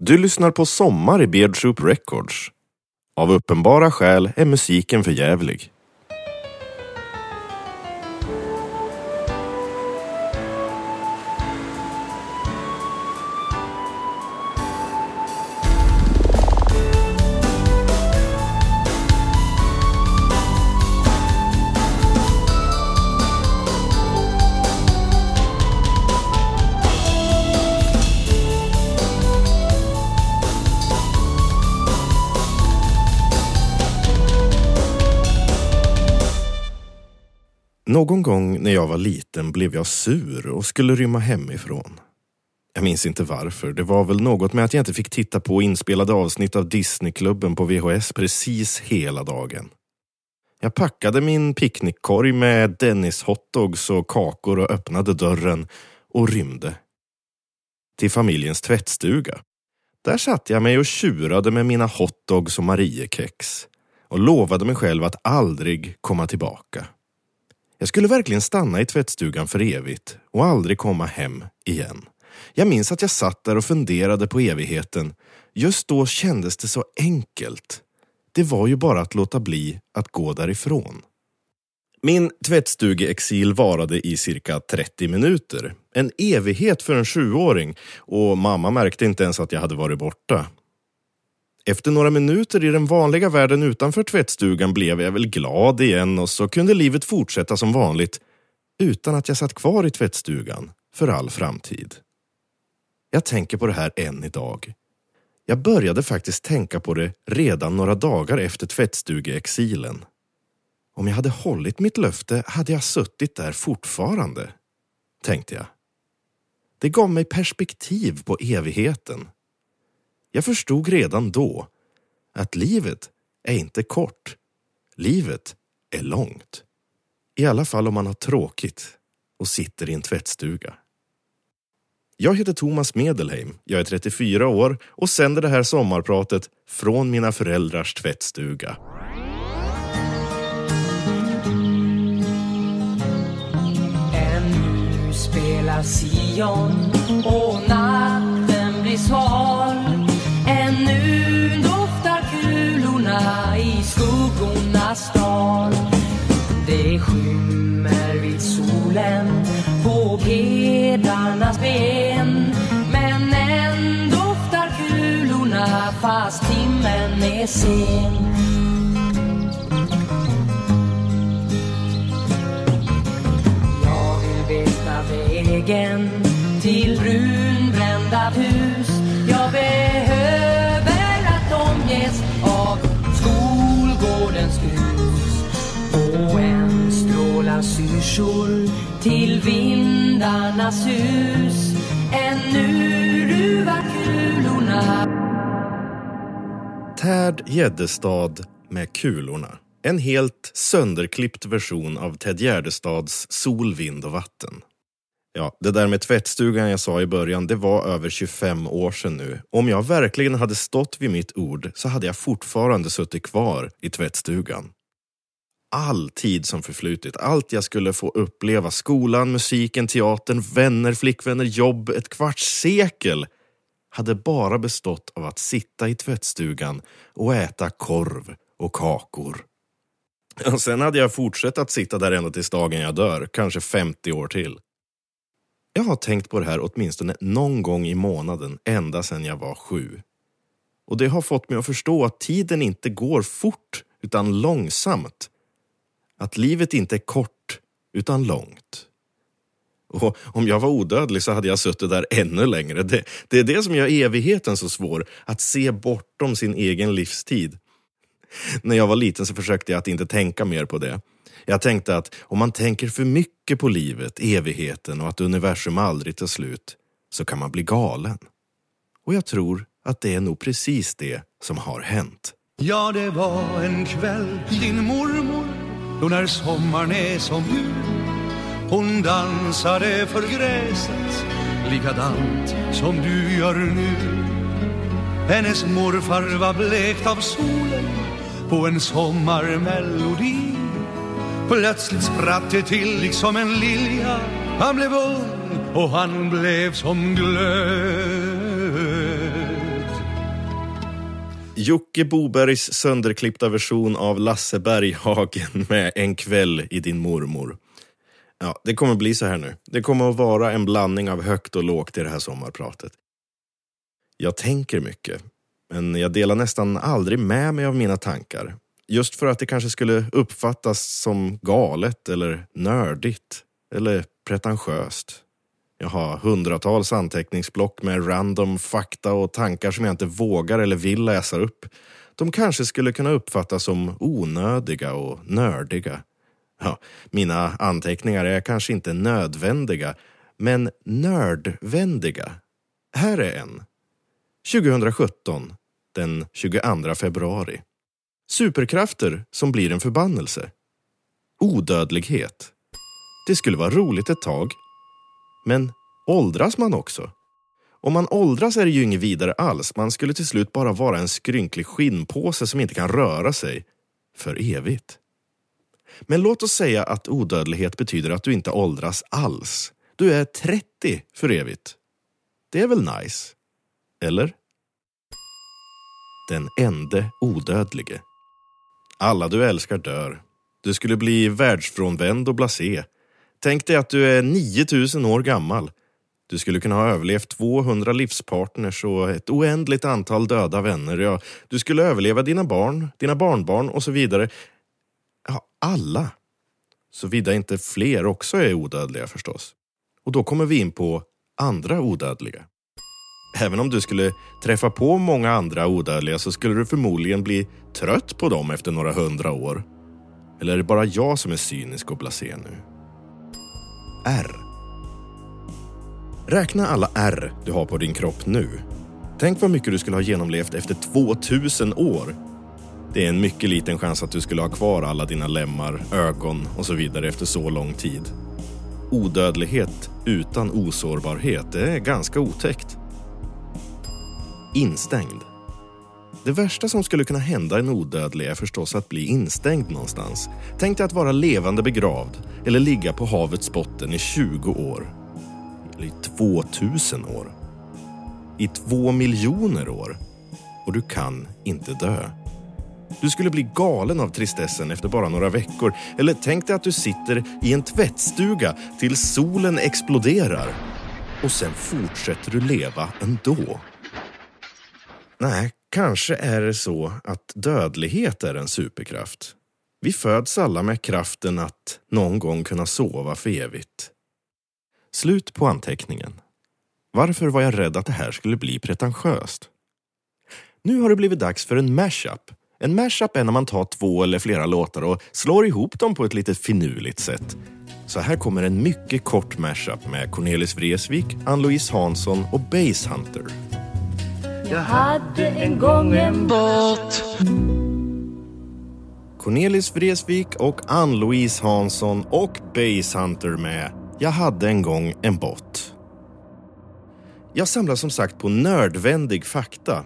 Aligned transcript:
Du 0.00 0.18
lyssnar 0.18 0.50
på 0.50 0.66
Sommar 0.66 1.22
i 1.22 1.26
Beardsoup 1.26 1.80
Records. 1.80 2.48
Av 3.16 3.32
uppenbara 3.32 3.90
skäl 3.90 4.30
är 4.36 4.44
musiken 4.44 5.04
för 5.04 5.10
jävlig. 5.10 5.72
Någon 37.98 38.22
gång 38.22 38.62
när 38.62 38.70
jag 38.70 38.86
var 38.86 38.98
liten 38.98 39.52
blev 39.52 39.74
jag 39.74 39.86
sur 39.86 40.46
och 40.46 40.66
skulle 40.66 40.94
rymma 40.94 41.18
hemifrån. 41.18 42.00
Jag 42.74 42.84
minns 42.84 43.06
inte 43.06 43.22
varför. 43.22 43.72
Det 43.72 43.82
var 43.82 44.04
väl 44.04 44.20
något 44.20 44.52
med 44.52 44.64
att 44.64 44.74
jag 44.74 44.80
inte 44.80 44.94
fick 44.94 45.10
titta 45.10 45.40
på 45.40 45.62
inspelade 45.62 46.12
avsnitt 46.12 46.56
av 46.56 46.68
Disneyklubben 46.68 47.56
på 47.56 47.64
VHS 47.64 48.12
precis 48.12 48.80
hela 48.80 49.24
dagen. 49.24 49.68
Jag 50.60 50.74
packade 50.74 51.20
min 51.20 51.54
picknickkorg 51.54 52.32
med 52.32 52.76
Dennis 52.78 53.22
hotdogs 53.22 53.90
och 53.90 54.08
kakor 54.08 54.58
och 54.58 54.70
öppnade 54.70 55.14
dörren 55.14 55.68
och 56.14 56.28
rymde. 56.28 56.74
Till 57.98 58.10
familjens 58.10 58.60
tvättstuga. 58.60 59.38
Där 60.04 60.18
satt 60.18 60.50
jag 60.50 60.62
mig 60.62 60.78
och 60.78 60.86
tjurade 60.86 61.50
med 61.50 61.66
mina 61.66 61.86
hotdogs 61.86 62.58
och 62.58 62.64
Mariekex 62.64 63.66
och 64.08 64.18
lovade 64.18 64.64
mig 64.64 64.74
själv 64.74 65.04
att 65.04 65.16
aldrig 65.26 65.96
komma 66.00 66.26
tillbaka. 66.26 66.86
Jag 67.78 67.88
skulle 67.88 68.08
verkligen 68.08 68.40
stanna 68.40 68.80
i 68.80 68.86
tvättstugan 68.86 69.48
för 69.48 69.62
evigt 69.62 70.18
och 70.30 70.44
aldrig 70.44 70.78
komma 70.78 71.06
hem 71.06 71.44
igen. 71.64 72.04
Jag 72.54 72.68
minns 72.68 72.92
att 72.92 73.02
jag 73.02 73.10
satt 73.10 73.44
där 73.44 73.56
och 73.56 73.64
funderade 73.64 74.26
på 74.26 74.40
evigheten. 74.40 75.14
Just 75.54 75.88
då 75.88 76.06
kändes 76.06 76.56
det 76.56 76.68
så 76.68 76.84
enkelt. 77.00 77.82
Det 78.32 78.42
var 78.42 78.66
ju 78.66 78.76
bara 78.76 79.00
att 79.00 79.14
låta 79.14 79.40
bli 79.40 79.80
att 79.94 80.08
gå 80.08 80.32
därifrån. 80.32 81.02
Min 82.02 82.30
tvättstugeexil 82.46 83.54
varade 83.54 84.06
i 84.06 84.16
cirka 84.16 84.60
30 84.60 85.08
minuter. 85.08 85.74
En 85.94 86.10
evighet 86.18 86.82
för 86.82 86.94
en 86.94 87.04
sjuåring 87.04 87.74
och 87.98 88.38
mamma 88.38 88.70
märkte 88.70 89.04
inte 89.04 89.22
ens 89.22 89.40
att 89.40 89.52
jag 89.52 89.60
hade 89.60 89.74
varit 89.74 89.98
borta. 89.98 90.46
Efter 91.68 91.90
några 91.90 92.10
minuter 92.10 92.64
i 92.64 92.68
den 92.68 92.86
vanliga 92.86 93.28
världen 93.28 93.62
utanför 93.62 94.02
tvättstugan 94.02 94.74
blev 94.74 95.00
jag 95.00 95.12
väl 95.12 95.26
glad 95.26 95.80
igen 95.80 96.18
och 96.18 96.30
så 96.30 96.48
kunde 96.48 96.74
livet 96.74 97.04
fortsätta 97.04 97.56
som 97.56 97.72
vanligt 97.72 98.20
utan 98.78 99.14
att 99.14 99.28
jag 99.28 99.36
satt 99.36 99.54
kvar 99.54 99.86
i 99.86 99.90
tvättstugan 99.90 100.72
för 100.94 101.08
all 101.08 101.30
framtid. 101.30 101.94
Jag 103.10 103.24
tänker 103.24 103.56
på 103.56 103.66
det 103.66 103.72
här 103.72 103.92
än 103.96 104.24
idag. 104.24 104.72
Jag 105.46 105.58
började 105.58 106.02
faktiskt 106.02 106.44
tänka 106.44 106.80
på 106.80 106.94
det 106.94 107.12
redan 107.30 107.76
några 107.76 107.94
dagar 107.94 108.38
efter 108.38 108.66
tvättstugeexilen. 108.66 110.04
Om 110.94 111.08
jag 111.08 111.14
hade 111.14 111.30
hållit 111.30 111.80
mitt 111.80 111.96
löfte 111.96 112.42
hade 112.46 112.72
jag 112.72 112.82
suttit 112.82 113.34
där 113.34 113.52
fortfarande, 113.52 114.52
tänkte 115.24 115.54
jag. 115.54 115.66
Det 116.78 116.88
gav 116.88 117.10
mig 117.10 117.24
perspektiv 117.24 118.22
på 118.24 118.36
evigheten 118.40 119.28
jag 120.30 120.44
förstod 120.44 120.88
redan 120.88 121.30
då 121.30 121.66
att 122.34 122.54
livet 122.54 123.10
är 123.48 123.54
inte 123.54 123.82
kort. 123.82 124.36
Livet 124.96 125.56
är 125.96 126.02
långt. 126.02 126.64
I 127.36 127.46
alla 127.46 127.64
fall 127.64 127.88
om 127.88 127.94
man 127.94 128.06
har 128.06 128.14
tråkigt 128.14 128.98
och 129.38 129.48
sitter 129.48 129.90
i 129.90 129.94
en 129.94 130.02
tvättstuga. 130.02 130.74
Jag 132.16 132.36
heter 132.36 132.52
Thomas 132.52 132.94
Medelheim, 132.94 133.58
jag 133.64 133.80
är 133.80 133.84
34 133.84 134.48
år 134.48 134.78
och 134.84 135.10
sänder 135.10 135.42
det 135.42 135.48
här 135.48 135.62
sommarpratet 135.62 136.50
från 136.68 137.10
mina 137.10 137.32
föräldrars 137.32 137.94
tvättstuga. 137.94 138.76
Ännu 144.14 145.12
spelar 145.12 145.82
Sion 145.82 146.72
och 147.24 147.68
natten 147.68 148.82
blir 148.82 148.96
sval 148.98 149.27
solen 158.98 159.44
på 159.84 160.18
pedarnas 160.18 161.60
ben. 161.60 162.54
Men 162.92 163.32
än 163.32 164.10
doftar 164.10 164.68
kulorna 164.78 165.92
fast 166.00 166.42
timmen 166.50 167.22
är 167.22 167.46
sen. 167.46 168.12
Jag 173.84 174.18
vill 174.20 174.56
veta 174.58 175.02
vägen 175.10 176.10
till 176.62 177.00
brunbrända 177.00 178.32
hus. 178.34 178.88
Jag 179.28 179.52
behöver 179.52 181.18
att 181.26 181.52
omges 181.52 182.22
av 182.42 182.78
skolgårdens 183.14 184.60
hus 184.62 185.44
och 186.14 186.40
en 186.40 186.92
stråla 186.92 187.62
syrsor 187.62 188.87
till 189.02 189.40
vindarnas 189.40 190.86
hus. 190.86 191.74
Ännu 192.12 193.28
ruvar 193.28 193.82
kulorna. 194.04 195.04
Tärd 196.98 197.42
Gäddestad 197.46 198.46
med 198.70 198.92
kulorna. 198.92 199.58
En 199.82 199.98
helt 199.98 200.50
sönderklippt 200.54 201.46
version 201.46 201.98
av 201.98 202.14
Ted 202.14 202.40
Gärdestads 202.40 203.26
Sol, 203.30 203.74
vind 203.74 204.04
och 204.04 204.12
vatten. 204.12 204.62
Ja, 205.32 205.56
det 205.60 205.70
där 205.70 205.86
med 205.86 206.00
tvättstugan 206.00 206.70
jag 206.70 206.80
sa 206.80 207.00
i 207.00 207.06
början, 207.06 207.46
det 207.46 207.54
var 207.54 207.86
över 207.86 208.10
25 208.10 208.66
år 208.66 208.90
sedan 208.90 209.16
nu. 209.16 209.40
Om 209.50 209.68
jag 209.68 209.86
verkligen 209.86 210.34
hade 210.34 210.54
stått 210.54 210.96
vid 211.00 211.10
mitt 211.10 211.36
ord 211.36 211.70
så 211.74 211.88
hade 211.88 212.06
jag 212.06 212.16
fortfarande 212.16 212.90
suttit 212.90 213.22
kvar 213.22 213.70
i 213.82 213.90
tvättstugan. 213.90 214.70
All 215.70 216.10
tid 216.10 216.46
som 216.46 216.62
förflutit, 216.62 217.16
allt 217.16 217.52
jag 217.52 217.64
skulle 217.64 217.92
få 217.92 218.08
uppleva, 218.08 218.70
skolan, 218.70 219.32
musiken, 219.32 219.86
teatern, 219.86 220.40
vänner, 220.40 220.94
flickvänner, 220.94 221.44
jobb, 221.44 221.88
ett 221.88 222.08
kvarts 222.08 222.60
sekel 222.60 223.26
hade 223.90 224.14
bara 224.14 224.58
bestått 224.58 225.12
av 225.14 225.24
att 225.24 225.38
sitta 225.38 225.88
i 225.88 225.94
tvättstugan 225.94 226.82
och 227.14 227.34
äta 227.34 227.70
korv 227.70 228.34
och 228.58 228.72
kakor. 228.72 229.44
Och 230.46 230.60
sen 230.60 230.80
hade 230.80 230.98
jag 230.98 231.14
fortsatt 231.14 231.58
att 231.58 231.70
sitta 231.70 231.98
där 231.98 232.12
ända 232.12 232.30
tills 232.30 232.50
dagen 232.50 232.80
jag 232.80 232.94
dör, 232.94 233.28
kanske 233.32 233.60
50 233.60 234.12
år 234.12 234.28
till. 234.28 234.58
Jag 235.72 235.82
har 235.82 235.96
tänkt 235.96 236.30
på 236.30 236.40
det 236.40 236.46
här 236.46 236.60
åtminstone 236.60 237.16
någon 237.20 237.62
gång 237.62 237.86
i 237.86 237.94
månaden 237.94 238.58
ända 238.64 239.02
sedan 239.02 239.24
jag 239.24 239.36
var 239.36 239.54
sju. 239.54 240.00
Och 240.86 240.96
det 240.96 241.06
har 241.06 241.22
fått 241.22 241.50
mig 241.50 241.58
att 241.58 241.66
förstå 241.66 242.04
att 242.04 242.20
tiden 242.20 242.62
inte 242.62 242.90
går 242.90 243.22
fort 243.22 243.84
utan 244.02 244.40
långsamt. 244.40 245.30
Att 246.18 246.36
livet 246.36 246.74
inte 246.74 246.96
är 246.96 246.98
kort 246.98 247.58
utan 247.92 248.24
långt. 248.24 248.84
Och 249.88 250.16
om 250.24 250.48
jag 250.48 250.60
var 250.60 250.68
odödlig 250.68 251.22
så 251.22 251.32
hade 251.32 251.48
jag 251.48 251.58
suttit 251.58 251.90
där 251.90 252.06
ännu 252.10 252.46
längre. 252.46 252.82
Det, 252.82 253.04
det 253.28 253.38
är 253.38 253.44
det 253.44 253.62
som 253.62 253.74
gör 253.74 253.86
evigheten 253.86 254.56
så 254.56 254.68
svår, 254.68 255.06
att 255.24 255.40
se 255.40 255.72
bortom 255.72 256.36
sin 256.36 256.54
egen 256.54 256.94
livstid. 256.94 257.58
När 258.62 258.76
jag 258.76 258.86
var 258.86 258.96
liten 258.96 259.26
så 259.26 259.34
försökte 259.34 259.72
jag 259.72 259.78
att 259.78 259.88
inte 259.88 260.06
tänka 260.06 260.44
mer 260.44 260.64
på 260.64 260.78
det. 260.78 261.00
Jag 261.46 261.60
tänkte 261.60 261.96
att 261.96 262.14
om 262.20 262.38
man 262.38 262.52
tänker 262.52 262.88
för 262.88 263.04
mycket 263.04 263.58
på 263.58 263.68
livet, 263.68 264.18
evigheten 264.20 265.00
och 265.00 265.08
att 265.08 265.20
universum 265.20 265.78
aldrig 265.78 266.16
tar 266.16 266.26
slut, 266.26 266.76
så 267.10 267.24
kan 267.24 267.38
man 267.38 267.50
bli 267.50 267.62
galen. 267.62 268.18
Och 269.06 269.14
jag 269.14 269.26
tror 269.26 269.66
att 269.84 270.00
det 270.00 270.14
är 270.14 270.20
nog 270.20 270.38
precis 270.38 270.94
det 270.94 271.22
som 271.42 271.58
har 271.58 271.80
hänt. 271.80 272.34
Ja, 272.60 272.92
det 272.92 273.10
var 273.10 273.64
en 273.64 273.86
kväll, 273.86 274.40
din 274.50 274.84
mormor, 274.84 275.37
då 276.00 276.08
när 276.08 276.26
sommaren 276.26 276.92
är 276.92 277.18
som 277.18 277.42
jul. 277.42 277.98
Hon 278.70 279.02
dansade 279.02 280.06
för 280.06 280.22
gräset, 280.22 281.24
likadant 281.70 282.54
som 282.72 282.96
du 282.96 283.36
gör 283.38 283.54
nu. 283.54 283.94
Hennes 285.28 285.66
morfar 285.66 286.38
var 286.38 286.54
blekt 286.54 287.06
av 287.06 287.16
solen 287.16 287.88
på 288.48 288.66
en 288.66 288.80
sommarmelodi. 288.80 290.54
Plötsligt 291.48 292.02
spratt 292.02 292.50
det 292.50 292.62
till 292.62 293.00
liksom 293.00 293.36
en 293.36 293.54
lilja 293.54 294.20
Han 294.58 294.76
blev 294.76 294.92
ung 294.92 295.74
och 295.74 295.90
han 295.90 296.30
blev 296.30 296.72
som 296.72 297.14
glöd 297.14 298.37
Jocke 301.58 302.04
Bobergs 302.04 302.72
sönderklippta 302.72 303.48
version 303.48 303.96
av 303.96 304.20
Lasse 304.20 304.58
Berghagen 304.58 305.66
med 305.68 305.92
En 305.94 306.14
kväll 306.14 306.66
i 306.70 306.80
din 306.80 306.98
mormor. 306.98 307.56
Ja, 308.38 308.60
det 308.64 308.74
kommer 308.74 308.94
bli 308.94 309.14
så 309.14 309.26
här 309.26 309.38
nu. 309.38 309.56
Det 309.66 309.82
kommer 309.82 310.10
att 310.10 310.16
vara 310.16 310.52
en 310.52 310.64
blandning 310.64 311.10
av 311.10 311.22
högt 311.22 311.56
och 311.56 311.64
lågt 311.64 311.98
i 311.98 312.02
det 312.02 312.08
här 312.08 312.18
sommarpratet. 312.18 312.92
Jag 314.16 314.36
tänker 314.36 314.80
mycket, 314.80 315.22
men 315.74 315.94
jag 315.94 316.12
delar 316.12 316.34
nästan 316.34 316.76
aldrig 316.76 317.18
med 317.18 317.54
mig 317.54 317.66
av 317.66 317.74
mina 317.74 317.96
tankar. 317.96 318.56
Just 318.88 319.14
för 319.14 319.26
att 319.26 319.38
det 319.38 319.46
kanske 319.46 319.70
skulle 319.70 320.04
uppfattas 320.12 321.00
som 321.00 321.38
galet 321.42 322.08
eller 322.08 322.46
nördigt 322.54 323.44
eller 323.74 324.04
pretentiöst. 324.28 325.24
Jag 325.78 325.88
har 325.88 326.16
hundratals 326.16 326.92
anteckningsblock 326.92 327.82
med 327.82 328.08
random 328.08 328.58
fakta 328.58 329.12
och 329.12 329.32
tankar 329.32 329.70
som 329.70 329.84
jag 329.84 329.92
inte 329.92 330.06
vågar 330.06 330.58
eller 330.58 330.76
vill 330.76 331.04
läsa 331.04 331.36
upp. 331.36 331.66
De 332.14 332.32
kanske 332.32 332.64
skulle 332.64 332.92
kunna 332.92 333.10
uppfattas 333.10 333.64
som 333.64 333.96
onödiga 334.00 334.94
och 334.94 335.20
nördiga. 335.30 336.02
Ja, 336.60 336.78
mina 337.10 337.56
anteckningar 337.58 338.24
är 338.24 338.40
kanske 338.40 338.72
inte 338.72 338.92
nödvändiga, 338.92 339.94
men 340.36 340.70
nördvändiga. 340.84 342.32
Här 342.96 343.18
är 343.18 343.40
en. 343.40 343.62
2017, 344.52 345.54
den 345.94 346.26
22 346.32 346.94
februari. 346.94 347.62
Superkrafter 348.30 349.24
som 349.30 349.52
blir 349.52 349.72
en 349.72 349.80
förbannelse. 349.80 350.50
Odödlighet. 351.40 352.52
Det 353.26 353.36
skulle 353.36 353.56
vara 353.56 353.70
roligt 353.70 354.10
ett 354.10 354.22
tag. 354.22 354.52
Men 355.48 355.72
åldras 356.06 356.58
man 356.58 356.74
också? 356.74 357.10
Om 357.80 357.92
man 357.92 358.08
åldras 358.10 358.56
är 358.56 358.64
det 358.64 358.70
ju 358.70 358.82
inget 358.82 359.00
vidare 359.00 359.32
alls. 359.32 359.76
Man 359.76 359.90
skulle 359.90 360.14
till 360.14 360.26
slut 360.26 360.52
bara 360.52 360.72
vara 360.72 360.98
en 360.98 361.08
skrynklig 361.08 361.66
skinnpåse 361.66 362.46
som 362.46 362.60
inte 362.60 362.74
kan 362.74 362.88
röra 362.88 363.32
sig. 363.32 363.64
För 364.16 364.54
evigt. 364.56 364.98
Men 366.00 366.22
låt 366.22 366.42
oss 366.42 366.52
säga 366.52 366.82
att 366.84 367.08
odödlighet 367.08 367.76
betyder 367.76 368.10
att 368.10 368.22
du 368.22 368.32
inte 368.32 368.50
åldras 368.50 369.02
alls. 369.10 369.72
Du 369.96 370.12
är 370.12 370.24
30 370.24 371.02
för 371.14 371.30
evigt. 371.30 371.74
Det 372.52 372.60
är 372.60 372.66
väl 372.66 372.90
nice? 373.00 373.34
Eller? 374.04 374.32
Den 376.30 376.48
ende 376.60 377.10
odödlige. 377.20 378.00
Alla 378.98 379.28
du 379.28 379.44
älskar 379.44 379.78
dör. 379.78 380.22
Du 380.62 380.74
skulle 380.74 380.96
bli 380.96 381.28
världsfrånvänd 381.28 382.28
och 382.28 382.34
blasé. 382.34 382.84
Tänk 383.40 383.66
dig 383.66 383.76
att 383.76 383.90
du 383.90 384.06
är 384.06 384.22
9000 384.22 385.04
år 385.04 385.22
gammal. 385.22 385.70
Du 386.30 386.38
skulle 386.38 386.60
kunna 386.60 386.74
ha 386.74 386.88
överlevt 386.88 387.28
200 387.28 387.92
livspartners 387.92 388.84
och 388.84 389.10
ett 389.10 389.30
oändligt 389.30 389.84
antal 389.84 390.26
döda 390.26 390.60
vänner. 390.60 390.98
Ja, 390.98 391.20
du 391.48 391.58
skulle 391.58 391.82
överleva 391.82 392.22
dina 392.22 392.44
barn, 392.44 392.88
dina 392.98 393.16
barnbarn 393.16 393.68
och 393.68 393.82
så 393.82 393.90
vidare. 393.90 394.28
Ja, 395.28 395.40
alla. 395.60 396.10
Såvida 396.90 397.34
inte 397.34 397.58
fler 397.58 398.06
också 398.06 398.36
är 398.36 398.54
odödliga 398.54 399.06
förstås. 399.06 399.52
Och 400.04 400.12
då 400.12 400.24
kommer 400.24 400.44
vi 400.44 400.58
in 400.58 400.72
på 400.72 401.02
andra 401.40 401.80
odödliga. 401.80 402.44
Även 403.40 403.60
om 403.60 403.70
du 403.70 403.80
skulle 403.80 404.12
träffa 404.44 404.70
på 404.70 404.98
många 404.98 405.30
andra 405.30 405.66
odödliga 405.66 406.18
så 406.18 406.32
skulle 406.32 406.54
du 406.54 406.66
förmodligen 406.66 407.24
bli 407.24 407.48
trött 407.74 408.18
på 408.18 408.28
dem 408.28 408.50
efter 408.50 408.72
några 408.72 408.92
hundra 408.92 409.32
år. 409.32 409.62
Eller 410.40 410.52
är 410.52 410.56
det 410.56 410.64
bara 410.64 410.84
jag 410.84 411.18
som 411.18 411.32
är 411.32 411.36
cynisk 411.36 411.90
och 411.90 411.96
blasé 411.96 412.36
nu? 412.36 412.67
R. 414.08 414.36
Räkna 416.26 416.66
alla 416.66 416.90
R 416.94 417.32
du 417.44 417.52
har 417.52 417.66
på 417.66 417.78
din 417.78 417.94
kropp 417.94 418.26
nu. 418.26 418.48
Tänk 419.18 419.40
vad 419.40 419.50
mycket 419.50 419.72
du 419.72 419.78
skulle 419.78 419.96
ha 419.96 420.00
genomlevt 420.00 420.54
efter 420.54 420.74
2000 420.74 421.74
år. 421.74 422.16
Det 422.94 423.04
är 423.04 423.08
en 423.08 423.20
mycket 423.20 423.50
liten 423.50 423.78
chans 423.78 424.02
att 424.02 424.10
du 424.10 424.20
skulle 424.20 424.42
ha 424.42 424.48
kvar 424.48 424.82
alla 424.82 425.04
dina 425.04 425.26
lemmar, 425.26 425.82
ögon 425.92 426.48
och 426.58 426.66
så 426.66 426.74
vidare 426.74 427.08
efter 427.08 427.26
så 427.26 427.50
lång 427.50 427.72
tid. 427.72 428.02
Odödlighet 428.90 429.90
utan 430.06 430.50
osårbarhet, 430.50 431.52
det 431.52 431.72
är 431.72 431.78
ganska 431.78 432.20
otäckt. 432.20 432.76
Instängd. 434.54 435.27
Det 436.24 436.32
värsta 436.32 436.68
som 436.68 436.84
skulle 436.84 437.04
kunna 437.04 437.18
hända 437.18 437.58
en 437.58 437.68
odödlig 437.68 438.26
är 438.26 438.34
förstås 438.34 438.74
att 438.74 438.88
bli 438.88 439.06
instängd 439.06 439.70
någonstans. 439.70 440.28
Tänk 440.58 440.78
dig 440.78 440.84
att 440.84 440.92
vara 440.92 441.12
levande 441.12 441.62
begravd 441.62 442.16
eller 442.46 442.60
ligga 442.60 442.92
på 442.92 443.06
havets 443.06 443.52
botten 443.52 443.92
i 443.92 443.98
20 443.98 444.50
år. 444.50 444.94
Eller 445.76 445.86
i 445.86 445.92
2000 446.16 447.04
år. 447.04 447.32
I 448.38 448.48
två 448.48 448.92
miljoner 448.92 449.68
år. 449.68 449.96
Och 450.66 450.72
du 450.72 450.82
kan 450.82 451.28
inte 451.44 451.72
dö. 451.72 452.10
Du 453.00 453.10
skulle 453.10 453.30
bli 453.30 453.48
galen 453.54 454.00
av 454.00 454.08
tristessen 454.08 454.70
efter 454.70 454.88
bara 454.88 455.08
några 455.08 455.28
veckor. 455.30 455.74
Eller 455.98 456.14
tänk 456.22 456.46
dig 456.46 456.56
att 456.56 456.64
du 456.64 456.72
sitter 456.72 457.24
i 457.42 457.52
en 457.52 457.62
tvättstuga 457.62 458.56
tills 458.80 459.00
solen 459.14 459.58
exploderar. 459.58 460.54
Och 461.24 461.32
sen 461.32 461.52
fortsätter 461.54 462.30
du 462.30 462.40
leva 462.40 462.88
ändå. 463.00 463.60
Nej, 465.20 465.50
kanske 465.70 466.14
är 466.14 466.40
det 466.40 466.54
så 466.54 466.92
att 467.04 467.32
dödlighet 467.34 468.24
är 468.24 468.34
en 468.34 468.48
superkraft. 468.48 469.34
Vi 469.80 469.92
föds 469.92 470.38
alla 470.38 470.62
med 470.62 470.82
kraften 470.82 471.38
att 471.38 471.80
någon 471.90 472.18
gång 472.18 472.44
kunna 472.44 472.66
sova 472.66 473.14
för 473.14 473.30
evigt. 473.30 473.90
Slut 474.92 475.34
på 475.34 475.46
anteckningen. 475.46 476.12
Varför 476.92 477.26
var 477.26 477.40
jag 477.42 477.58
rädd 477.58 477.76
att 477.76 477.86
det 477.86 477.92
här 477.92 478.10
skulle 478.10 478.36
bli 478.36 478.58
pretentiöst? 478.58 479.48
Nu 480.64 480.80
har 480.80 480.88
det 480.88 480.96
blivit 480.96 481.18
dags 481.18 481.46
för 481.46 481.56
en 481.56 481.74
mashup. 481.74 482.30
En 482.60 482.74
mashup 482.74 483.16
är 483.16 483.24
när 483.24 483.32
man 483.32 483.46
tar 483.46 483.64
två 483.64 484.02
eller 484.02 484.18
flera 484.18 484.46
låtar 484.46 484.82
och 484.82 485.02
slår 485.12 485.46
ihop 485.46 485.78
dem 485.78 485.94
på 485.94 486.04
ett 486.04 486.14
lite 486.14 486.34
finurligt 486.34 486.98
sätt. 486.98 487.36
Så 487.86 488.00
här 488.00 488.16
kommer 488.16 488.42
en 488.42 488.62
mycket 488.62 489.04
kort 489.04 489.38
mashup 489.38 489.86
med 489.90 490.10
Cornelis 490.10 490.56
Vreeswijk, 490.56 491.16
Ann-Louise 491.26 491.72
Hansson 491.72 492.24
och 492.32 492.40
Basshunter. 492.40 493.47
Jag 494.50 494.58
hade 494.58 495.26
en 495.26 495.58
gång 495.58 495.96
en 495.96 496.26
båt 496.26 497.04
Cornelis 499.18 499.76
Vreeswijk 499.76 500.36
och 500.36 500.60
Ann-Louise 500.68 501.42
Hansson 501.42 502.04
och 502.10 502.38
Basshunter 502.54 503.36
med 503.36 503.72
Jag 503.98 504.10
hade 504.10 504.48
en 504.48 504.62
gång 504.62 504.94
en 505.02 505.16
bot. 505.16 505.74
Jag 507.32 507.48
samlar 507.48 507.74
som 507.74 507.90
sagt 507.90 508.18
på 508.18 508.28
nördvändig 508.28 509.24
fakta. 509.24 509.84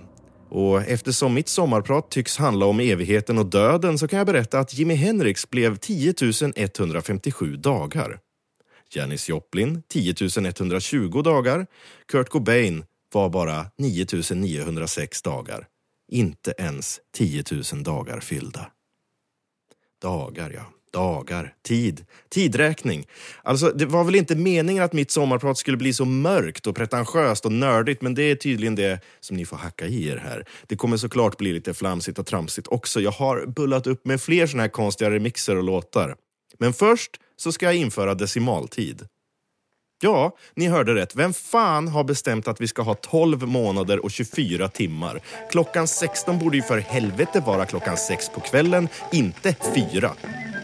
Och 0.51 0.83
eftersom 0.83 1.35
mitt 1.35 1.49
sommarprat 1.49 2.11
tycks 2.11 2.39
handla 2.39 2.67
om 2.67 2.81
evigheten 2.81 3.39
och 3.39 3.47
döden 3.47 3.99
så 3.99 4.09
kan 4.09 4.17
jag 4.17 4.27
berätta 4.27 4.59
att 4.59 4.75
Jimi 4.75 4.95
Hendrix 4.95 5.51
blev 5.51 5.77
10 5.77 6.15
157 6.57 7.57
dagar. 7.57 8.19
Janis 8.95 9.29
Joplin 9.29 9.83
10 9.89 10.15
120 10.45 11.23
dagar. 11.23 11.67
Kurt 12.09 12.29
Cobain 12.29 12.85
var 13.15 13.29
bara 13.29 13.67
9 13.79 14.07
906 14.35 15.23
dagar. 15.23 15.67
Inte 16.09 16.55
ens 16.59 17.01
10 17.15 17.45
000 17.73 17.83
dagar 17.83 18.21
fyllda. 18.21 18.71
Dagar, 20.03 20.51
ja. 20.51 20.65
Dagar. 20.93 21.55
Tid. 21.63 22.05
Tidräkning. 22.29 23.07
Alltså, 23.43 23.71
det 23.71 23.87
var 23.87 24.05
väl 24.05 24.15
inte 24.15 24.37
meningen 24.37 24.85
att 24.85 24.93
mitt 24.93 25.11
sommarprat 25.11 25.59
skulle 25.59 25.77
bli 25.77 25.93
så 25.93 26.05
mörkt 26.05 26.67
och 26.67 26.77
pretentiöst 26.77 27.47
och 27.47 27.53
nördigt, 27.53 28.03
men 28.03 28.15
det 28.15 28.23
är 28.23 28.35
tydligen 28.35 28.75
det 28.75 29.01
som 29.21 29.37
ni 29.37 29.45
får 29.45 29.57
hacka 29.57 29.87
i 29.87 30.09
er 30.09 30.17
här. 30.17 30.47
Det 30.67 30.77
kommer 30.77 30.97
såklart 30.97 31.39
bli 31.39 31.53
lite 31.53 31.75
flamsigt 31.75 32.19
och 32.19 32.27
tramsigt 32.27 32.69
också. 32.69 33.01
Jag 33.01 33.11
har 33.11 33.47
bullat 33.47 33.87
upp 33.87 34.07
med 34.07 34.21
fler 34.21 34.47
såna 34.47 34.63
här 34.63 34.69
konstiga 34.69 35.11
remixer 35.11 35.57
och 35.57 35.65
låtar. 35.65 36.17
Men 36.59 36.73
först 36.73 37.11
så 37.37 37.53
ska 37.53 37.67
jag 37.67 37.75
införa 37.75 38.15
decimaltid. 38.15 39.07
Ja, 40.05 40.37
ni 40.55 40.69
hörde 40.69 40.95
rätt. 40.95 41.17
Vem 41.17 41.33
fan 41.33 41.89
har 41.89 42.05
bestämt 42.05 42.49
att 42.49 42.61
vi 42.61 42.69
ska 42.69 42.83
ha 42.83 42.95
12 42.95 43.43
månader 43.43 44.05
och 44.05 44.11
24 44.11 44.69
timmar? 44.69 45.21
Klockan 45.51 45.89
16 45.89 46.39
borde 46.39 46.57
ju 46.57 46.63
för 46.63 46.79
helvete 46.79 47.43
vara 47.47 47.67
klockan 47.67 47.97
6 47.97 48.29
på 48.29 48.41
kvällen, 48.41 48.89
inte 49.13 49.55
4. 49.75 50.11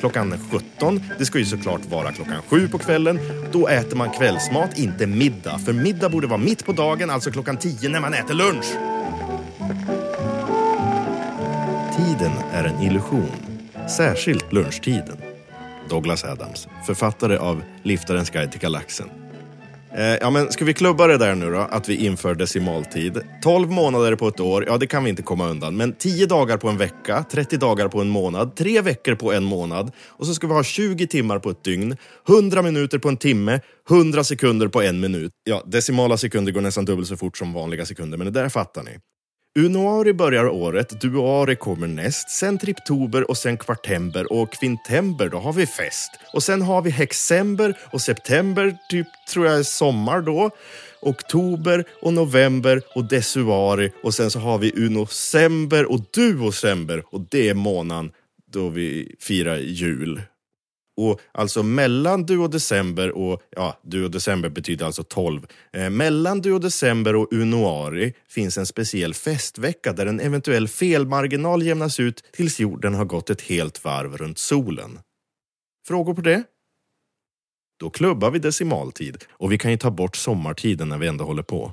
Klockan 0.00 0.34
17, 0.50 1.02
det 1.18 1.24
ska 1.24 1.38
ju 1.38 1.44
såklart 1.44 1.84
vara 1.90 2.12
klockan 2.12 2.42
7 2.48 2.68
på 2.68 2.78
kvällen. 2.78 3.20
Då 3.52 3.68
äter 3.68 3.96
man 3.96 4.10
kvällsmat, 4.10 4.78
inte 4.78 5.06
middag. 5.06 5.58
För 5.58 5.72
middag 5.72 6.08
borde 6.08 6.26
vara 6.26 6.38
mitt 6.38 6.64
på 6.64 6.72
dagen, 6.72 7.10
alltså 7.10 7.30
klockan 7.30 7.56
10 7.56 7.88
när 7.88 8.00
man 8.00 8.14
äter 8.14 8.34
lunch. 8.34 8.66
Tiden 11.96 12.32
är 12.52 12.64
en 12.64 12.82
illusion. 12.82 13.32
Särskilt 13.96 14.52
lunchtiden. 14.52 15.16
Douglas 15.88 16.24
Adams, 16.24 16.68
författare 16.86 17.36
av 17.36 17.62
Liftarens 17.82 18.30
guide 18.30 18.52
till 18.52 18.60
galaxen. 18.60 19.27
Eh, 19.94 20.16
ja, 20.20 20.30
men 20.30 20.52
ska 20.52 20.64
vi 20.64 20.74
klubba 20.74 21.06
det 21.06 21.18
där 21.18 21.34
nu 21.34 21.50
då, 21.50 21.58
att 21.58 21.88
vi 21.88 21.96
inför 21.96 22.34
decimaltid? 22.34 23.20
12 23.42 23.70
månader 23.70 24.16
på 24.16 24.28
ett 24.28 24.40
år, 24.40 24.64
ja 24.66 24.78
det 24.78 24.86
kan 24.86 25.04
vi 25.04 25.10
inte 25.10 25.22
komma 25.22 25.48
undan. 25.48 25.76
Men 25.76 25.92
10 25.92 26.26
dagar 26.26 26.56
på 26.56 26.68
en 26.68 26.76
vecka, 26.76 27.24
30 27.30 27.56
dagar 27.56 27.88
på 27.88 28.00
en 28.00 28.08
månad, 28.08 28.56
3 28.56 28.80
veckor 28.80 29.14
på 29.14 29.32
en 29.32 29.44
månad. 29.44 29.92
Och 30.06 30.26
så 30.26 30.34
ska 30.34 30.46
vi 30.46 30.52
ha 30.52 30.62
20 30.62 31.06
timmar 31.06 31.38
på 31.38 31.50
ett 31.50 31.64
dygn, 31.64 31.96
100 32.28 32.62
minuter 32.62 32.98
på 32.98 33.08
en 33.08 33.16
timme, 33.16 33.60
100 33.90 34.24
sekunder 34.24 34.68
på 34.68 34.82
en 34.82 35.00
minut. 35.00 35.32
Ja, 35.44 35.62
decimala 35.66 36.16
sekunder 36.16 36.52
går 36.52 36.60
nästan 36.60 36.84
dubbelt 36.84 37.08
så 37.08 37.16
fort 37.16 37.36
som 37.36 37.52
vanliga 37.52 37.86
sekunder, 37.86 38.18
men 38.18 38.32
det 38.32 38.40
där 38.40 38.48
fattar 38.48 38.82
ni. 38.82 38.90
Unuari 39.56 40.12
börjar 40.12 40.44
året, 40.44 41.00
duari 41.00 41.56
kommer 41.56 41.86
näst, 41.86 42.30
sen 42.30 42.58
triptober 42.58 43.30
och 43.30 43.36
sen 43.36 43.56
kvartember 43.56 44.32
och 44.32 44.52
kvintember, 44.52 45.28
då 45.28 45.38
har 45.38 45.52
vi 45.52 45.66
fest. 45.66 46.10
Och 46.32 46.42
sen 46.42 46.62
har 46.62 46.82
vi 46.82 46.90
hexember 46.90 47.78
och 47.92 48.00
september, 48.00 48.76
typ 48.90 49.06
tror 49.32 49.46
jag 49.46 49.58
är 49.58 49.62
sommar 49.62 50.20
då. 50.20 50.50
Oktober 51.00 51.84
och 52.02 52.12
november 52.12 52.82
och 52.94 53.04
desuari 53.04 53.92
och 54.02 54.14
sen 54.14 54.30
så 54.30 54.38
har 54.38 54.58
vi 54.58 54.72
unosember 54.76 55.84
och 55.90 56.00
duosember 56.14 57.02
och 57.14 57.20
det 57.30 57.48
är 57.48 57.54
månaden 57.54 58.12
då 58.52 58.68
vi 58.68 59.16
firar 59.20 59.56
jul. 59.56 60.22
Och 60.98 61.20
alltså 61.32 61.62
mellan 61.62 62.26
du 62.26 62.38
och, 62.38 62.50
december 62.50 63.10
och... 63.10 63.42
ja, 63.50 63.80
du 63.82 64.04
och 64.04 64.10
december 64.10 64.48
betyder 64.48 64.86
alltså 64.86 65.02
12. 65.02 65.46
Eh, 65.72 65.90
mellan 65.90 66.40
du 66.40 66.52
och 66.52 67.32
unoari 67.32 68.14
finns 68.28 68.58
en 68.58 68.66
speciell 68.66 69.14
festvecka 69.14 69.92
där 69.92 70.06
en 70.06 70.20
eventuell 70.20 70.68
felmarginal 70.68 71.62
jämnas 71.62 72.00
ut 72.00 72.24
tills 72.32 72.60
jorden 72.60 72.94
har 72.94 73.04
gått 73.04 73.30
ett 73.30 73.40
helt 73.40 73.84
varv 73.84 74.16
runt 74.16 74.38
solen. 74.38 74.98
Frågor 75.88 76.14
på 76.14 76.20
det? 76.20 76.42
Då 77.80 77.90
klubbar 77.90 78.30
vi 78.30 78.38
decimaltid 78.38 79.24
och 79.30 79.52
vi 79.52 79.58
kan 79.58 79.70
ju 79.70 79.76
ta 79.76 79.90
bort 79.90 80.16
sommartiden 80.16 80.88
när 80.88 80.98
vi 80.98 81.06
ändå 81.06 81.24
håller 81.24 81.42
på. 81.42 81.72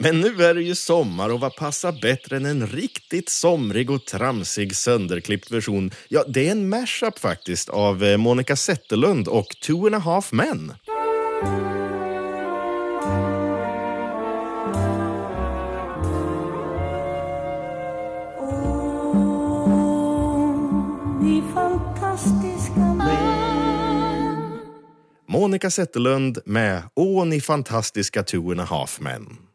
Men 0.00 0.20
nu 0.20 0.44
är 0.44 0.54
det 0.54 0.62
ju 0.62 0.74
sommar 0.74 1.28
och 1.28 1.40
vad 1.40 1.56
passar 1.56 1.92
bättre 2.02 2.36
än 2.36 2.46
en 2.46 2.66
riktigt 2.66 3.28
somrig 3.28 3.90
och 3.90 4.04
tramsig 4.04 4.76
sönderklippt 4.76 5.50
version? 5.50 5.90
Ja, 6.08 6.24
det 6.28 6.48
är 6.48 6.52
en 6.52 6.68
mashup 6.68 7.18
faktiskt 7.18 7.68
av 7.68 8.04
eh, 8.04 8.16
Monica 8.16 8.56
Zetterlund 8.56 9.28
och 9.28 9.46
Two 9.60 9.86
and 9.86 9.94
a 9.94 9.98
half 9.98 10.32
men. 10.32 10.72
Monica 25.26 25.70
Zetterlund 25.70 26.38
med 26.44 26.82
Åh, 26.94 27.26
ni 27.26 27.40
fantastiska 27.40 28.22
Two 28.22 28.50
and 28.50 28.60
a 28.60 28.64
half 28.64 29.00
men. 29.00 29.47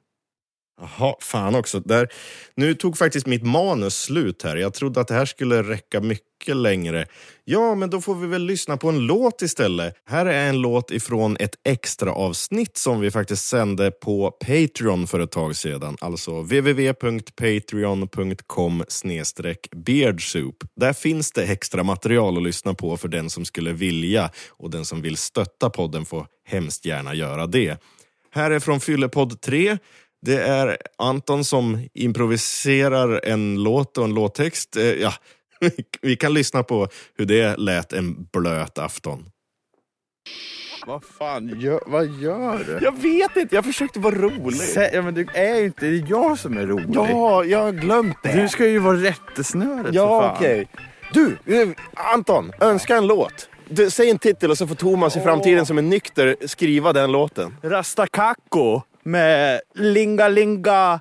Jaha, 0.82 1.16
fan 1.20 1.56
också. 1.56 1.80
Där, 1.80 2.10
nu 2.56 2.74
tog 2.74 2.98
faktiskt 2.98 3.26
mitt 3.26 3.44
manus 3.44 3.98
slut 3.98 4.44
här. 4.44 4.56
Jag 4.56 4.74
trodde 4.74 5.02
att 5.02 5.08
det 5.08 5.14
här 5.14 5.26
skulle 5.26 5.64
räcka 5.64 6.02
mycket 6.02 6.56
längre. 6.56 7.06
Ja, 7.44 7.76
men 7.76 7.90
då 7.90 8.02
får 8.02 8.16
vi 8.16 8.28
väl 8.28 8.46
lyssna 8.46 8.78
på 8.78 8.90
en 8.90 9.00
låt 9.00 9.42
istället. 9.42 9.96
Här 10.06 10.26
är 10.26 10.50
en 10.50 10.62
låt 10.62 10.92
ifrån 10.92 11.38
ett 11.40 11.56
extra 11.64 12.12
avsnitt 12.12 12.78
som 12.78 13.00
vi 13.00 13.12
faktiskt 13.12 13.46
sände 13.46 13.92
på 13.92 14.32
Patreon 14.32 15.08
för 15.08 15.20
ett 15.20 15.32
tag 15.32 15.56
sedan. 15.56 15.98
Alltså 16.02 16.42
www.patreon.com 16.42 18.84
beardsoup. 19.76 20.56
Där 20.76 20.94
finns 20.94 21.32
det 21.32 21.44
extra 21.44 21.84
material 21.84 22.38
att 22.38 22.44
lyssna 22.44 22.74
på 22.74 22.98
för 22.98 23.08
den 23.08 23.30
som 23.30 23.46
skulle 23.46 23.74
vilja 23.74 24.32
och 24.50 24.70
den 24.70 24.86
som 24.86 25.02
vill 25.02 25.18
stötta 25.18 25.70
podden 25.70 26.06
får 26.06 26.28
hemskt 26.46 26.86
gärna 26.86 27.16
göra 27.16 27.48
det. 27.48 27.78
Här 28.36 28.52
är 28.52 28.60
från 28.60 28.80
Fyllepodd 28.80 29.42
3. 29.42 29.78
Det 30.26 30.38
är 30.42 30.78
Anton 30.98 31.44
som 31.44 31.88
improviserar 31.94 33.22
en 33.24 33.64
låt 33.64 33.98
och 33.98 34.04
en 34.04 34.14
låttext. 34.14 34.78
Eh, 34.78 34.84
Ja, 34.84 35.14
vi 36.02 36.16
kan 36.16 36.34
lyssna 36.34 36.64
på 36.64 36.88
hur 37.18 37.26
det 37.26 37.58
lät 37.58 37.94
en 37.94 38.28
blöt 38.34 38.78
afton. 38.78 39.26
Vad 40.88 41.04
fan, 41.04 41.60
gör, 41.60 41.80
vad 41.86 42.06
gör 42.06 42.64
du? 42.68 42.86
Jag 42.86 43.02
vet 43.02 43.38
inte, 43.38 43.56
jag 43.56 43.66
försökte 43.66 44.00
vara 44.00 44.16
rolig. 44.16 44.60
Sä, 44.60 44.90
ja, 44.94 45.02
men 45.02 45.14
du 45.14 45.28
är 45.34 45.56
ju 45.56 45.66
inte, 45.66 45.86
det 45.86 45.98
är 45.98 46.06
jag 46.08 46.40
som 46.40 46.58
är 46.58 46.68
rolig. 46.68 46.90
Ja, 46.94 47.44
jag 47.44 47.60
har 47.60 47.72
glömt 47.72 48.18
det. 48.24 48.42
Du 48.42 48.50
ska 48.50 48.68
ju 48.68 48.80
vara 48.80 48.98
rättesnöret 48.98 49.94
ja, 49.96 50.36
okej. 50.36 50.68
Du, 51.14 51.38
eh, 51.46 51.70
Anton, 51.94 52.52
önska 52.60 52.98
en 52.98 53.08
låt. 53.08 53.50
Du, 53.70 53.90
säg 53.90 54.10
en 54.10 54.20
titel 54.20 54.52
och 54.52 54.58
så 54.58 54.68
får 54.68 54.76
Thomas 54.76 55.18
i 55.18 55.20
framtiden 55.22 55.66
som 55.66 55.78
är 55.78 55.82
nykter 55.82 56.36
skriva 56.46 56.94
den 56.94 57.12
låten. 57.12 57.56
Rastakako 57.62 58.82
med 59.04 59.62
Linga 59.74 60.28
Linga. 60.28 61.00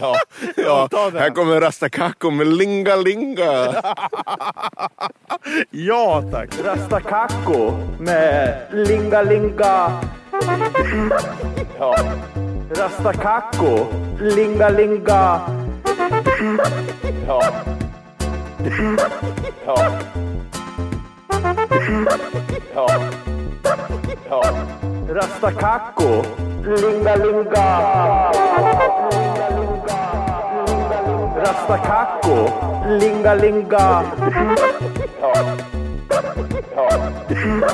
Ja, 0.00 0.16
ja 0.56 0.88
här 1.14 1.30
kommer 1.30 1.60
Rastakako 1.60 2.30
med 2.30 2.46
Linga 2.46 2.96
Linga. 2.96 3.82
Ja 5.70 6.22
tack. 6.32 6.50
Rastakako 6.64 7.72
med 7.98 8.56
Linga 8.72 9.22
Linga. 9.22 10.00
Ja. 11.78 11.96
Rastakako, 12.70 13.86
Linga 14.20 14.68
Linga. 14.68 15.40
Ja. 17.26 17.42
Ja. 19.66 20.00
Ja. 22.74 22.88
Ja. 24.28 24.42
Rastakako, 25.08 26.24
Linga 26.64 27.16
Linga. 27.16 28.32
Rasta 31.38 31.78
Kakko. 31.78 32.36
Linga. 33.00 33.34
Ja. 35.20 35.56
Ja. 36.74 37.12
Linga 37.28 37.68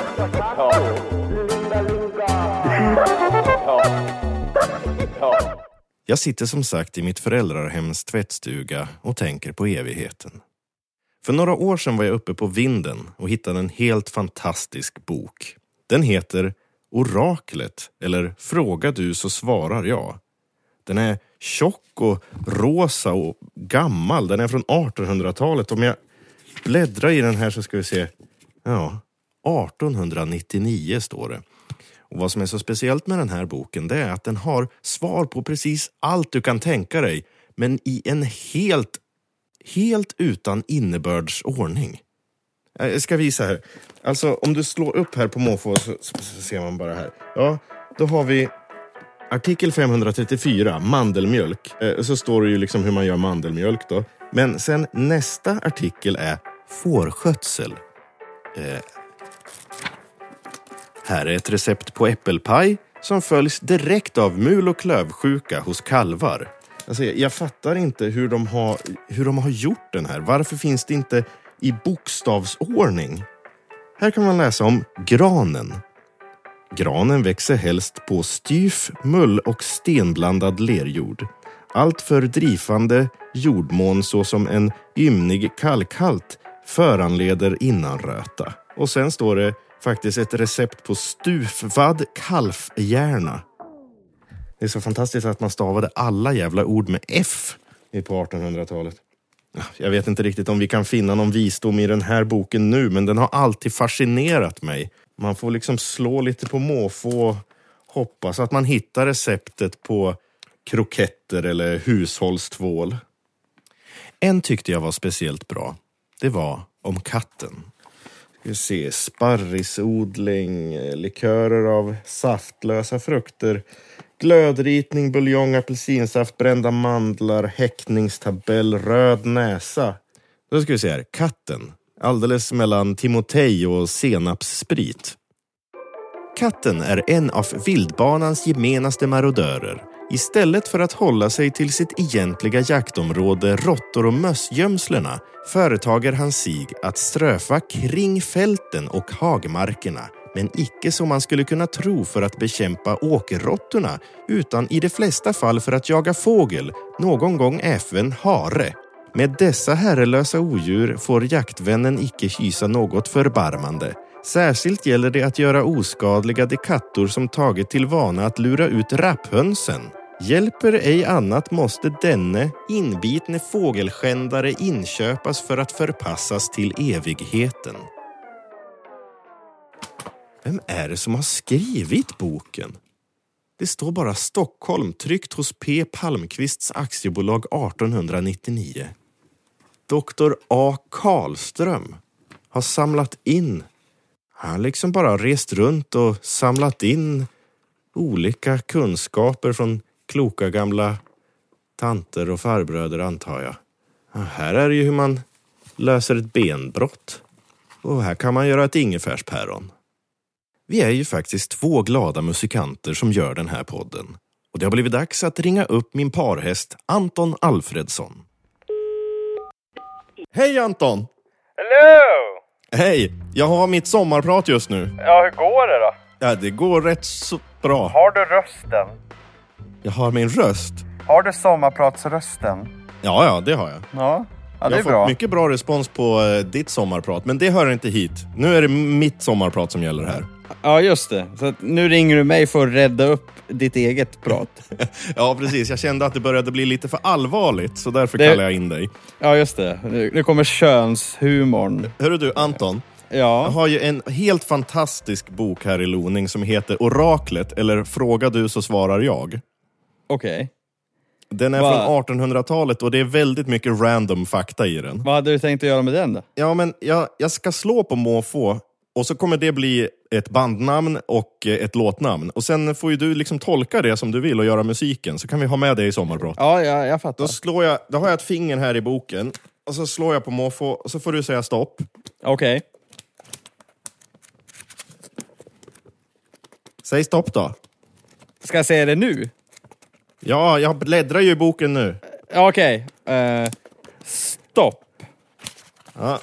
Ja. 3.67 3.83
Ja. 5.21 5.41
Jag 6.07 6.19
sitter 6.19 6.47
som 6.47 6.65
sagt 6.65 6.99
i 6.99 7.03
mitt 7.03 7.19
föräldrahems 7.19 8.05
tvättstuga 8.05 8.89
och 9.03 9.17
tänker 9.17 9.53
på 9.53 9.67
evigheten. 9.67 10.41
För 11.27 11.33
några 11.33 11.55
år 11.55 11.77
sedan 11.77 11.97
var 11.97 12.05
jag 12.05 12.15
uppe 12.15 12.35
på 12.35 12.47
vinden 12.47 13.11
och 13.17 13.29
hittade 13.29 13.59
en 13.59 13.69
helt 13.69 14.11
fantastisk 14.11 15.07
bok. 15.07 15.57
Den 15.87 16.03
heter 16.03 16.55
Oraklet, 16.91 17.91
eller 18.05 18.35
Fråga 18.39 18.93
du 18.93 19.15
så 19.15 19.31
svarar 19.31 19.85
jag. 19.85 20.19
Den 20.85 20.99
är 20.99 21.19
tjock 21.41 22.01
och 22.01 22.25
rosa 22.47 23.13
och 23.13 23.39
gammal. 23.55 24.29
Den 24.29 24.41
är 24.41 24.49
från 24.49 24.65
1800-talet. 24.65 25.73
Om 25.73 25.83
jag 25.83 25.97
bläddrar 26.65 27.11
i 27.11 27.21
den 27.21 27.35
här 27.35 27.51
så 27.51 27.63
ska 27.63 27.77
vi 27.77 27.85
se. 27.85 28.07
Ja, 28.63 29.01
1899 29.47 31.01
står 31.01 31.29
det. 31.29 31.43
Och 31.99 32.19
vad 32.19 32.33
som 32.33 32.43
är 32.43 32.47
så 32.47 32.59
speciellt 32.59 33.07
med 33.07 33.19
den 33.19 33.29
här 33.29 33.45
boken 33.45 33.89
det 33.89 33.97
är 33.97 34.11
att 34.11 34.25
den 34.25 34.37
har 34.37 34.69
svar 34.83 35.25
på 35.25 35.43
precis 35.43 35.91
allt 36.01 36.33
du 36.33 36.41
kan 36.41 36.61
tänka 36.61 37.01
dig. 37.01 37.25
Men 37.57 37.79
i 37.85 38.03
en 38.05 38.23
helt, 38.23 38.99
helt 39.75 40.15
utan 40.19 40.63
innebördsordning. 40.69 42.01
Eh, 42.81 42.89
jag 42.89 43.03
ska 43.03 43.17
visa 43.17 43.45
här. 43.45 43.61
Alltså 44.05 44.35
om 44.35 44.55
du 44.55 44.65
slår 44.65 44.97
upp 44.97 45.15
här 45.15 45.29
på 45.29 45.39
måfå 45.39 45.77
så, 45.77 45.97
så, 46.01 46.19
så 46.19 46.43
ser 46.43 46.61
man 46.61 46.79
bara 46.79 46.95
här. 46.95 47.11
Ja, 47.35 47.59
då 47.99 48.07
har 48.07 48.25
vi 48.25 48.49
artikel 49.31 49.73
534, 49.73 50.79
mandelmjölk. 50.79 51.83
Eh, 51.83 52.03
så 52.03 52.17
står 52.17 52.43
det 52.43 52.51
ju 52.51 52.59
liksom 52.59 52.85
hur 52.85 52.93
man 52.93 53.07
gör 53.07 53.17
mandelmjölk 53.17 53.89
då. 53.89 54.05
Men 54.33 54.59
sen 54.59 54.87
nästa 54.93 55.51
artikel 55.63 56.17
är 56.17 56.39
fårskötsel. 56.69 57.75
Eh, 58.57 58.81
här 61.07 61.27
är 61.27 61.37
ett 61.37 61.51
recept 61.51 61.95
på 61.95 62.07
äppelpaj 62.07 62.77
som 63.01 63.23
följs 63.23 63.61
direkt 63.61 64.19
av 64.19 64.39
mul 64.39 64.69
och 64.69 64.79
klövsjuka 64.79 65.61
hos 65.61 65.81
kalvar. 65.81 66.49
Alltså, 66.89 67.05
jag, 67.05 67.17
jag 67.17 67.33
fattar 67.33 67.77
inte 67.77 68.05
hur 68.05 68.29
de, 68.29 68.47
har, 68.47 68.79
hur 69.09 69.25
de 69.25 69.39
har 69.39 69.51
gjort 69.51 69.93
den 69.93 70.07
här. 70.07 70.21
Varför 70.21 70.57
finns 70.57 70.85
det 70.85 70.95
inte 70.95 71.25
i 71.65 71.75
bokstavsordning? 71.85 73.25
Här 73.99 74.11
kan 74.11 74.25
man 74.25 74.39
läsa 74.39 74.65
om 74.65 74.85
granen. 75.07 75.75
Granen 76.77 77.23
växer 77.23 77.57
helst 77.57 78.07
på 78.09 78.23
styf, 78.23 78.91
mull 79.03 79.39
och 79.39 79.63
stenblandad 79.63 80.61
lerjord. 80.61 81.27
Allt 81.75 82.01
för 82.01 82.23
drivande 82.23 83.09
jordmån 83.35 84.03
såsom 84.03 84.49
en 84.49 84.73
ymnig 84.97 85.57
kalkhalt 85.57 86.39
föranleder 86.67 87.63
innanröta. 87.63 88.55
Och 88.77 88.91
sen 88.91 89.11
står 89.11 89.37
det 89.37 89.55
faktiskt 89.85 90.19
ett 90.19 90.35
recept 90.35 90.85
på 90.85 90.95
stuvvad 90.95 92.05
kalfhjärna. 92.15 93.41
Det 94.59 94.65
är 94.65 94.69
så 94.69 94.81
fantastiskt 94.81 95.27
att 95.27 95.41
man 95.41 95.51
stavade 95.51 95.91
alla 95.95 96.33
jävla 96.33 96.65
ord 96.65 96.89
med 96.89 97.05
F 97.09 97.57
på 98.07 98.25
1800-talet. 98.25 99.04
Jag 99.77 99.91
vet 99.91 100.07
inte 100.07 100.23
riktigt 100.23 100.49
om 100.49 100.59
vi 100.59 100.69
kan 100.69 100.85
finna 100.85 101.15
någon 101.15 101.31
visdom 101.31 101.79
i 101.79 101.87
den 101.87 102.03
här 102.03 102.25
boken 102.25 102.71
nu, 102.71 102.91
men 102.91 103.07
den 103.07 103.19
har 103.19 103.29
alltid 103.33 103.75
fascinerat 103.75 104.63
mig. 104.63 104.91
Man 105.19 105.37
får 105.37 105.51
liksom 105.51 105.79
slå 105.79 106.21
lite 106.21 106.47
på 106.47 106.59
måfå 106.59 107.29
och 107.29 107.37
hoppas 107.87 108.39
att 108.39 108.53
man 108.53 108.65
hittar 108.65 109.07
receptet 109.07 109.83
på 109.83 110.17
kroketter 110.65 111.43
eller 111.43 111.79
hushållstvål. 111.79 112.97
En 114.21 114.41
tyckte 114.41 114.73
jag 114.73 114.81
var 114.81 114.93
speciellt 114.93 115.49
bra. 115.49 115.77
Det 116.21 116.29
var 116.29 116.61
om 116.83 117.01
katten 117.01 117.65
vi 118.45 118.55
se, 118.55 118.93
sparrisodling, 118.93 120.79
likörer 120.95 121.65
av 121.65 121.97
saftlösa 122.05 122.99
frukter, 122.99 123.63
glödritning, 124.21 125.13
buljong, 125.13 125.55
apelsinsaft, 125.55 126.37
brända 126.37 126.71
mandlar, 126.71 127.45
häckningstabell, 127.45 128.79
röd 128.79 129.27
näsa. 129.27 129.95
Då 130.51 130.61
ska 130.63 130.73
vi 130.73 130.79
se 130.79 130.91
här, 130.91 131.05
katten. 131.11 131.73
Alldeles 132.01 132.53
mellan 132.53 132.97
Timotej 132.97 133.67
och 133.67 133.91
senapssprit. 133.91 135.15
Katten 136.39 136.81
är 136.81 137.03
en 137.07 137.31
av 137.31 137.47
vildbanans 137.67 138.47
gemenaste 138.47 139.07
marodörer. 139.07 139.94
Istället 140.11 140.69
för 140.69 140.79
att 140.79 140.93
hålla 140.93 141.31
sig 141.31 141.51
till 141.51 141.73
sitt 141.73 142.01
egentliga 142.01 142.61
jaktområde, 142.61 143.57
råttor 143.57 144.07
och 144.07 144.13
mössgömslena, 144.13 145.21
företager 145.53 146.13
han 146.13 146.33
sig 146.33 146.67
att 146.83 146.99
ströfa 146.99 147.61
kring 147.61 148.21
fälten 148.21 148.89
och 148.89 149.11
hagmarkerna, 149.11 150.01
men 150.35 150.51
icke 150.55 150.93
som 150.93 151.09
man 151.09 151.21
skulle 151.21 151.45
kunna 151.45 151.67
tro 151.67 152.05
för 152.05 152.23
att 152.23 152.39
bekämpa 152.39 152.99
åkerråttorna, 153.01 153.99
utan 154.29 154.67
i 154.71 154.81
de 154.81 154.89
flesta 154.89 155.33
fall 155.33 155.61
för 155.61 155.73
att 155.73 155.89
jaga 155.89 156.15
fågel, 156.15 156.73
någon 156.99 157.37
gång 157.37 157.61
även 157.63 158.13
hare. 158.13 158.75
Med 159.15 159.35
dessa 159.39 159.75
herrelösa 159.75 160.41
odjur 160.41 160.97
får 160.97 161.33
jaktvännen 161.33 161.99
icke 161.99 162.29
hysa 162.39 162.67
något 162.67 163.09
förbarmande. 163.09 163.95
Särskilt 164.25 164.87
gäller 164.87 165.11
det 165.11 165.23
att 165.23 165.39
göra 165.39 165.65
oskadliga 165.65 166.47
de 166.47 166.57
kattor 166.57 167.07
som 167.07 167.29
tagit 167.29 167.71
till 167.71 167.87
vana 167.87 168.27
att 168.27 168.39
lura 168.39 168.67
ut 168.67 168.93
rapphönsen. 168.93 169.81
Hjälper 170.21 170.73
ej 170.73 171.05
annat 171.05 171.51
måste 171.51 171.97
denne 172.03 172.51
inbitne 172.69 173.39
fågelskändare 173.39 174.53
inköpas 174.53 175.41
för 175.41 175.59
att 175.59 175.73
förpassas 175.73 176.51
till 176.51 176.75
evigheten. 176.79 177.77
Vem 180.45 180.61
är 180.67 180.89
det 180.89 180.97
som 180.97 181.15
har 181.15 181.23
skrivit 181.23 182.19
boken? 182.19 182.77
Det 183.59 183.67
står 183.67 183.93
bara 183.93 184.15
Stockholm 184.15 184.93
tryckt 184.93 185.33
hos 185.33 185.53
P 185.53 185.85
Palmqvists 185.85 186.73
aktiebolag 186.75 187.45
1899. 187.45 188.89
Doktor 189.89 190.37
A 190.49 190.77
Karlström 190.91 191.97
har 192.49 192.61
samlat 192.61 193.19
in 193.25 193.63
han 194.35 194.51
har 194.51 194.59
liksom 194.59 194.93
bara 194.93 195.17
rest 195.17 195.53
runt 195.53 195.95
och 195.95 196.25
samlat 196.25 196.83
in 196.83 197.27
olika 197.95 198.59
kunskaper 198.59 199.53
från 199.53 199.81
kloka 200.13 200.51
gamla 200.51 200.97
tanter 201.77 202.31
och 202.31 202.41
farbröder 202.41 202.99
antar 202.99 203.43
jag. 203.43 203.57
Här 204.25 204.55
är 204.55 204.69
det 204.69 204.75
ju 204.75 204.83
hur 204.85 204.93
man 204.93 205.21
löser 205.77 206.17
ett 206.17 206.33
benbrott. 206.33 207.23
Och 207.83 208.03
här 208.03 208.15
kan 208.15 208.35
man 208.35 208.49
göra 208.49 208.65
ett 208.65 208.75
ingefärspäron. 208.75 209.73
Vi 210.67 210.81
är 210.81 210.91
ju 210.91 211.05
faktiskt 211.05 211.51
två 211.51 211.83
glada 211.83 212.23
musikanter 212.23 212.95
som 212.95 213.13
gör 213.13 213.35
den 213.35 213.49
här 213.49 213.65
podden. 213.65 214.17
Och 214.53 214.59
det 214.59 214.67
har 214.67 214.71
blivit 214.71 214.93
dags 214.93 215.25
att 215.25 215.41
ringa 215.41 215.65
upp 215.65 215.95
min 215.95 216.11
parhäst 216.11 216.77
Anton 216.87 217.37
Alfredsson. 217.41 218.23
Hej 220.33 220.59
Anton! 220.59 221.07
Hello! 221.57 222.44
Hej! 222.77 223.13
Jag 223.35 223.47
har 223.47 223.67
mitt 223.67 223.87
sommarprat 223.87 224.49
just 224.49 224.71
nu. 224.71 224.97
Ja, 224.99 225.23
hur 225.25 225.31
går 225.37 225.69
det 225.69 225.79
då? 225.87 225.95
Ja, 226.19 226.35
det 226.35 226.51
går 226.51 226.81
rätt 226.83 227.05
så 227.05 227.39
bra. 227.63 227.89
Har 227.89 228.11
du 228.11 228.21
rösten? 228.25 228.99
Jag 229.83 229.93
har 229.93 230.11
min 230.13 230.29
röst. 230.29 230.75
Har 231.07 231.23
du 231.23 231.33
sommarpratsrösten? 231.33 232.69
Ja, 233.03 233.25
ja, 233.25 233.41
det 233.41 233.55
har 233.55 233.69
jag. 233.69 233.79
Ja, 233.91 234.25
ja 234.61 234.69
det 234.69 234.77
jag 234.77 234.81
är 234.81 234.85
har 234.85 234.91
bra. 234.91 235.03
fått 235.03 235.09
mycket 235.09 235.31
bra 235.31 235.49
respons 235.49 235.89
på 235.89 236.21
eh, 236.21 236.45
ditt 236.47 236.69
sommarprat, 236.69 237.25
men 237.25 237.39
det 237.39 237.51
hör 237.51 237.71
inte 237.71 237.89
hit. 237.89 238.13
Nu 238.37 238.57
är 238.57 238.63
det 238.63 238.69
mitt 238.69 239.23
sommarprat 239.23 239.73
som 239.73 239.83
gäller 239.83 240.05
här. 240.05 240.25
Ja, 240.63 240.81
just 240.81 241.11
det. 241.11 241.27
Så 241.39 241.53
nu 241.61 241.89
ringer 241.89 242.17
du 242.17 242.25
mig 242.25 242.47
för 242.47 242.67
att 242.67 242.75
rädda 242.75 243.05
upp 243.07 243.31
ditt 243.49 243.77
eget 243.77 244.21
prat. 244.23 244.49
Ja, 245.17 245.37
precis. 245.41 245.71
Jag 245.71 245.79
kände 245.79 246.07
att 246.07 246.15
det 246.15 246.21
började 246.21 246.51
bli 246.51 246.67
lite 246.67 246.89
för 246.89 246.99
allvarligt, 247.03 247.79
så 247.79 247.91
därför 247.91 248.19
Det- 248.19 248.29
kallar 248.29 248.43
jag 248.43 248.53
in 248.53 248.69
dig. 248.69 248.89
Ja, 249.19 249.37
just 249.37 249.57
det. 249.57 249.81
Nu, 250.13 250.23
kommer 250.23 250.45
könshumorn. 250.45 251.91
Hörru 251.99 252.17
du, 252.17 252.33
Anton. 252.37 252.83
Jag 253.09 253.19
Ja, 253.21 253.49
har 253.49 253.67
ju 253.67 253.81
en 253.81 254.03
helt 254.07 254.45
fantastisk 254.45 255.31
bok 255.31 255.65
här 255.65 255.83
i 255.83 255.87
Loning 255.87 256.29
som 256.29 256.43
heter 256.43 256.83
Oraklet, 256.83 257.53
eller 257.59 257.85
Fråga 257.85 258.31
du 258.31 258.49
så 258.49 258.63
svarar 258.63 259.01
jag. 259.01 259.41
okej. 260.09 260.49
Den 261.31 261.55
är 261.55 261.61
Va? 261.61 261.85
från 262.05 262.19
1800-talet 262.21 262.83
och 262.83 262.91
det 262.91 262.99
är 263.01 263.05
väldigt 263.05 263.47
mycket 263.49 263.81
random 263.81 264.27
fakta 264.27 264.67
i 264.67 264.75
den. 264.81 265.03
Vad 265.03 265.15
hade 265.15 265.31
du 265.31 265.39
tänkt 265.39 265.63
att 265.63 265.69
göra 265.69 265.83
med 265.83 265.95
den 265.95 266.13
då? 266.13 266.23
Ja, 266.35 266.55
men 266.55 266.75
jag, 266.81 267.09
jag 267.19 267.31
ska 267.31 267.53
slå 267.53 267.85
på 267.85 267.97
måfå 267.97 268.61
och 268.95 269.07
så 269.07 269.15
kommer 269.15 269.37
det 269.37 269.53
bli 269.53 269.89
ett 270.11 270.29
bandnamn 270.29 271.01
och 271.09 271.47
eh, 271.47 271.53
ett 271.53 271.75
låtnamn. 271.75 272.31
Och 272.31 272.45
sen 272.45 272.75
får 272.75 272.91
ju 272.91 272.97
du 272.97 273.15
liksom 273.15 273.39
tolka 273.39 273.83
det 273.83 273.97
som 273.97 274.11
du 274.11 274.21
vill 274.21 274.39
och 274.41 274.47
göra 274.47 274.63
musiken, 274.63 275.19
så 275.19 275.29
kan 275.29 275.41
vi 275.41 275.47
ha 275.47 275.57
med 275.57 275.77
det 275.77 275.87
i 275.87 275.93
sommarprat. 275.93 276.35
Ja, 276.39 276.63
jag, 276.63 276.87
jag 276.87 277.03
fattar. 277.03 277.25
Då, 277.25 277.29
slår 277.29 277.65
jag, 277.65 277.79
då 277.89 277.99
har 277.99 278.07
jag 278.07 278.15
ett 278.15 278.23
finger 278.23 278.57
här 278.57 278.77
i 278.77 278.81
boken, 278.81 279.33
och 279.65 279.75
så 279.75 279.87
slår 279.87 280.15
jag 280.15 280.25
på 280.25 280.31
måfå, 280.31 280.67
och 280.71 280.91
så 280.91 281.01
får 281.01 281.13
du 281.13 281.23
säga 281.23 281.43
stopp. 281.43 281.83
Okej. 282.23 282.63
Säg 286.83 287.05
stopp 287.05 287.33
då. 287.33 287.55
Ska 288.45 288.57
jag 288.57 288.67
säga 288.67 288.85
det 288.85 288.95
nu? 288.95 289.31
Ja, 290.21 290.59
jag 290.59 290.77
bläddrar 290.79 291.21
ju 291.21 291.31
i 291.31 291.37
boken 291.37 291.75
nu. 291.75 291.97
Ja, 292.33 292.49
Okej. 292.49 292.87
Eh, 293.05 293.51
stopp. 294.05 294.85
Ja. 295.99 296.21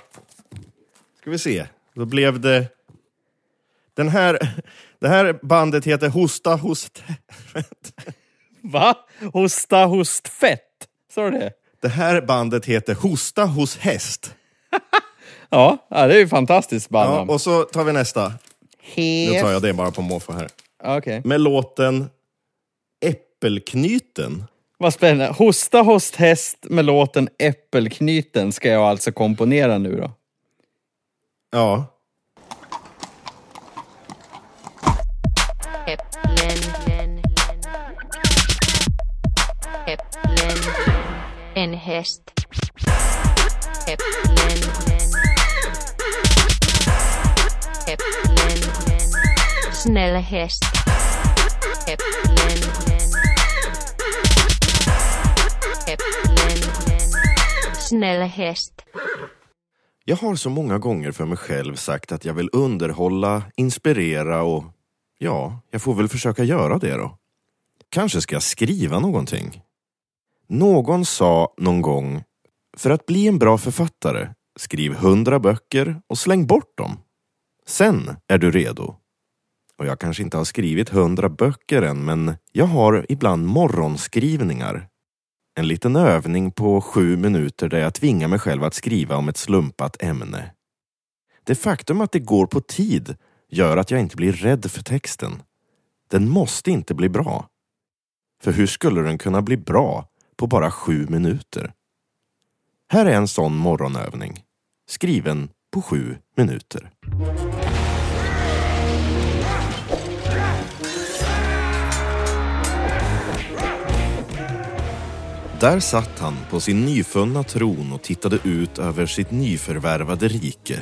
Ska 1.22 1.30
vi 1.30 1.40
se. 1.40 1.66
Då 2.02 2.06
blev 2.06 2.40
det... 2.40 2.68
Den 3.94 4.10
här, 4.10 4.40
det 5.00 5.08
här 5.08 5.40
bandet 5.42 5.86
heter 5.86 6.10
Hosta 6.10 6.56
Host... 6.56 7.04
Va? 8.62 8.96
Hosta, 9.34 9.86
host, 9.86 10.28
fett. 10.28 10.88
Sa 11.14 11.30
du 11.30 11.40
det? 11.40 11.52
Det 11.82 11.88
här 11.88 12.22
bandet 12.22 12.66
heter 12.66 12.96
Hosta 12.96 13.46
hos 13.46 13.78
häst. 13.78 14.36
Ja, 15.50 15.88
ja 15.90 16.08
det 16.08 16.16
är 16.16 16.20
ju 16.20 16.28
fantastiskt 16.28 16.88
Ja, 16.90 16.94
bandnamn. 16.94 17.30
och 17.30 17.42
så 17.42 17.64
tar 17.64 17.84
vi 17.84 17.94
nästa. 17.94 18.34
Nu 18.98 19.40
tar 19.42 19.52
jag 19.52 19.62
det 19.62 19.74
bara 19.74 19.92
på 19.92 20.02
måfå 20.02 20.34
här. 20.34 20.48
Okej. 20.84 21.22
Med 21.26 21.42
låten 21.42 22.10
Äppelknyten. 23.06 24.44
Vad 24.78 24.94
spännande. 24.94 25.34
Hosta, 25.34 25.82
host, 25.82 26.16
häst 26.16 26.58
med 26.62 26.86
låten 26.86 27.30
Äppelknyten 27.40 28.52
ska 28.52 28.70
jag 28.70 28.82
alltså 28.82 29.12
komponera 29.12 29.78
nu 29.78 29.96
då. 29.96 30.12
Ja. 31.54 31.86
Äpplen. 35.86 37.22
Äpplen. 39.88 40.58
En 41.56 41.74
häst. 41.74 42.22
Äpplen. 43.88 44.58
Äpplen. 47.88 48.58
Snäll 49.74 50.16
häst. 50.16 50.64
Äpplen. 51.88 52.58
Äpplen. 55.88 56.58
Snäll 57.74 58.22
häst. 58.22 58.74
Jag 60.12 60.18
har 60.18 60.36
så 60.36 60.50
många 60.50 60.78
gånger 60.78 61.12
för 61.12 61.26
mig 61.26 61.38
själv 61.38 61.76
sagt 61.76 62.12
att 62.12 62.26
jag 62.26 62.34
vill 62.34 62.50
underhålla, 62.54 63.44
inspirera 63.56 64.44
och 64.44 64.64
ja, 65.18 65.60
jag 65.72 65.82
får 65.82 65.94
väl 65.94 66.08
försöka 66.08 66.44
göra 66.44 66.78
det 66.78 66.98
då. 66.98 67.18
Kanske 67.90 68.22
ska 68.22 68.36
jag 68.36 68.44
skriva 68.44 69.00
någonting. 69.00 69.62
Någon 70.48 71.06
sa 71.06 71.54
någon 71.58 71.82
gång, 71.82 72.24
för 72.78 72.90
att 72.90 73.06
bli 73.06 73.28
en 73.28 73.40
bra 73.40 73.58
författare, 73.58 74.30
skriv 74.60 74.94
hundra 74.94 75.40
böcker 75.40 76.02
och 76.08 76.18
släng 76.18 76.48
bort 76.48 76.78
dem. 76.78 76.98
Sen 77.68 78.16
är 78.28 78.38
du 78.38 78.52
redo. 78.52 78.96
Och 79.78 79.86
jag 79.86 80.00
kanske 80.00 80.24
inte 80.24 80.38
har 80.38 80.46
skrivit 80.46 80.90
hundra 80.90 81.30
böcker 81.30 81.82
än, 81.82 82.06
men 82.06 82.34
jag 82.52 82.66
har 82.66 83.06
ibland 83.10 83.48
morgonskrivningar. 83.48 84.88
En 85.56 85.68
liten 85.68 85.96
övning 85.96 86.52
på 86.52 86.82
sju 86.82 87.18
minuter 87.18 87.70
där 87.70 87.80
jag 87.80 87.94
tvingar 87.94 88.28
mig 88.28 88.40
själv 88.40 88.64
att 88.64 88.74
skriva 88.74 89.16
om 89.16 89.30
ett 89.30 89.38
slumpat 89.38 90.04
ämne. 90.04 90.52
Det 91.44 91.56
faktum 91.56 92.02
att 92.02 92.12
det 92.12 92.20
går 92.20 92.46
på 92.48 92.62
tid 92.62 93.16
gör 93.50 93.78
att 93.78 93.92
jag 93.92 94.00
inte 94.00 94.16
blir 94.16 94.34
rädd 94.34 94.72
för 94.72 94.84
texten. 94.84 95.44
Den 96.10 96.30
måste 96.30 96.72
inte 96.72 96.94
bli 96.94 97.10
bra. 97.10 97.48
För 98.44 98.52
hur 98.52 98.68
skulle 98.68 99.02
den 99.02 99.18
kunna 99.18 99.42
bli 99.42 99.58
bra 99.58 100.08
på 100.38 100.48
bara 100.48 100.72
sju 100.72 101.08
minuter? 101.08 101.74
Här 102.90 103.06
är 103.06 103.16
en 103.16 103.28
sån 103.28 103.56
morgonövning. 103.56 104.44
Skriven 104.90 105.50
på 105.74 105.82
sju 105.82 106.18
minuter. 106.36 106.92
Där 115.62 115.80
satt 115.80 116.20
han 116.20 116.38
på 116.50 116.60
sin 116.60 116.86
nyfunna 116.86 117.44
tron 117.44 117.94
och 117.94 118.02
tittade 118.02 118.40
ut 118.44 118.80
över 118.80 119.06
sitt 119.06 119.32
nyförvärvade 119.32 120.28
rike. 120.28 120.80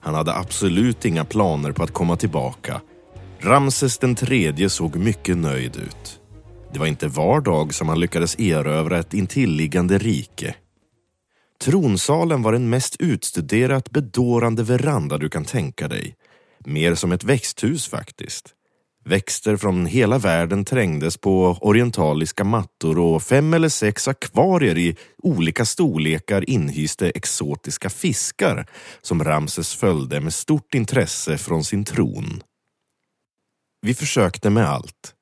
Han 0.00 0.14
hade 0.14 0.34
absolut 0.34 1.04
inga 1.04 1.24
planer 1.24 1.72
på 1.72 1.82
att 1.82 1.90
komma 1.90 2.16
tillbaka. 2.16 2.80
Ramses 3.40 3.98
den 3.98 4.14
tredje 4.14 4.70
såg 4.70 4.96
mycket 4.96 5.36
nöjd 5.36 5.76
ut. 5.76 6.20
Det 6.72 6.78
var 6.78 6.86
inte 6.86 7.08
var 7.08 7.40
dag 7.40 7.74
som 7.74 7.88
han 7.88 8.00
lyckades 8.00 8.38
erövra 8.38 8.98
ett 8.98 9.14
intilliggande 9.14 9.98
rike. 9.98 10.54
Tronsalen 11.60 12.42
var 12.42 12.52
den 12.52 12.70
mest 12.70 12.96
utstuderat 12.98 13.90
bedårande 13.90 14.62
veranda 14.62 15.18
du 15.18 15.28
kan 15.28 15.44
tänka 15.44 15.88
dig. 15.88 16.14
Mer 16.58 16.94
som 16.94 17.12
ett 17.12 17.24
växthus 17.24 17.88
faktiskt. 17.88 18.54
Växter 19.06 19.56
från 19.56 19.86
hela 19.86 20.18
världen 20.18 20.64
trängdes 20.64 21.16
på 21.16 21.58
orientaliska 21.60 22.44
mattor 22.44 22.98
och 22.98 23.22
fem 23.22 23.54
eller 23.54 23.68
sex 23.68 24.08
akvarier 24.08 24.78
i 24.78 24.96
olika 25.22 25.64
storlekar 25.64 26.50
inhyste 26.50 27.10
exotiska 27.10 27.90
fiskar 27.90 28.66
som 29.02 29.24
Ramses 29.24 29.74
följde 29.74 30.20
med 30.20 30.34
stort 30.34 30.74
intresse 30.74 31.38
från 31.38 31.64
sin 31.64 31.84
tron. 31.84 32.42
Vi 33.82 33.94
försökte 33.94 34.50
med 34.50 34.68
allt. 34.68 35.14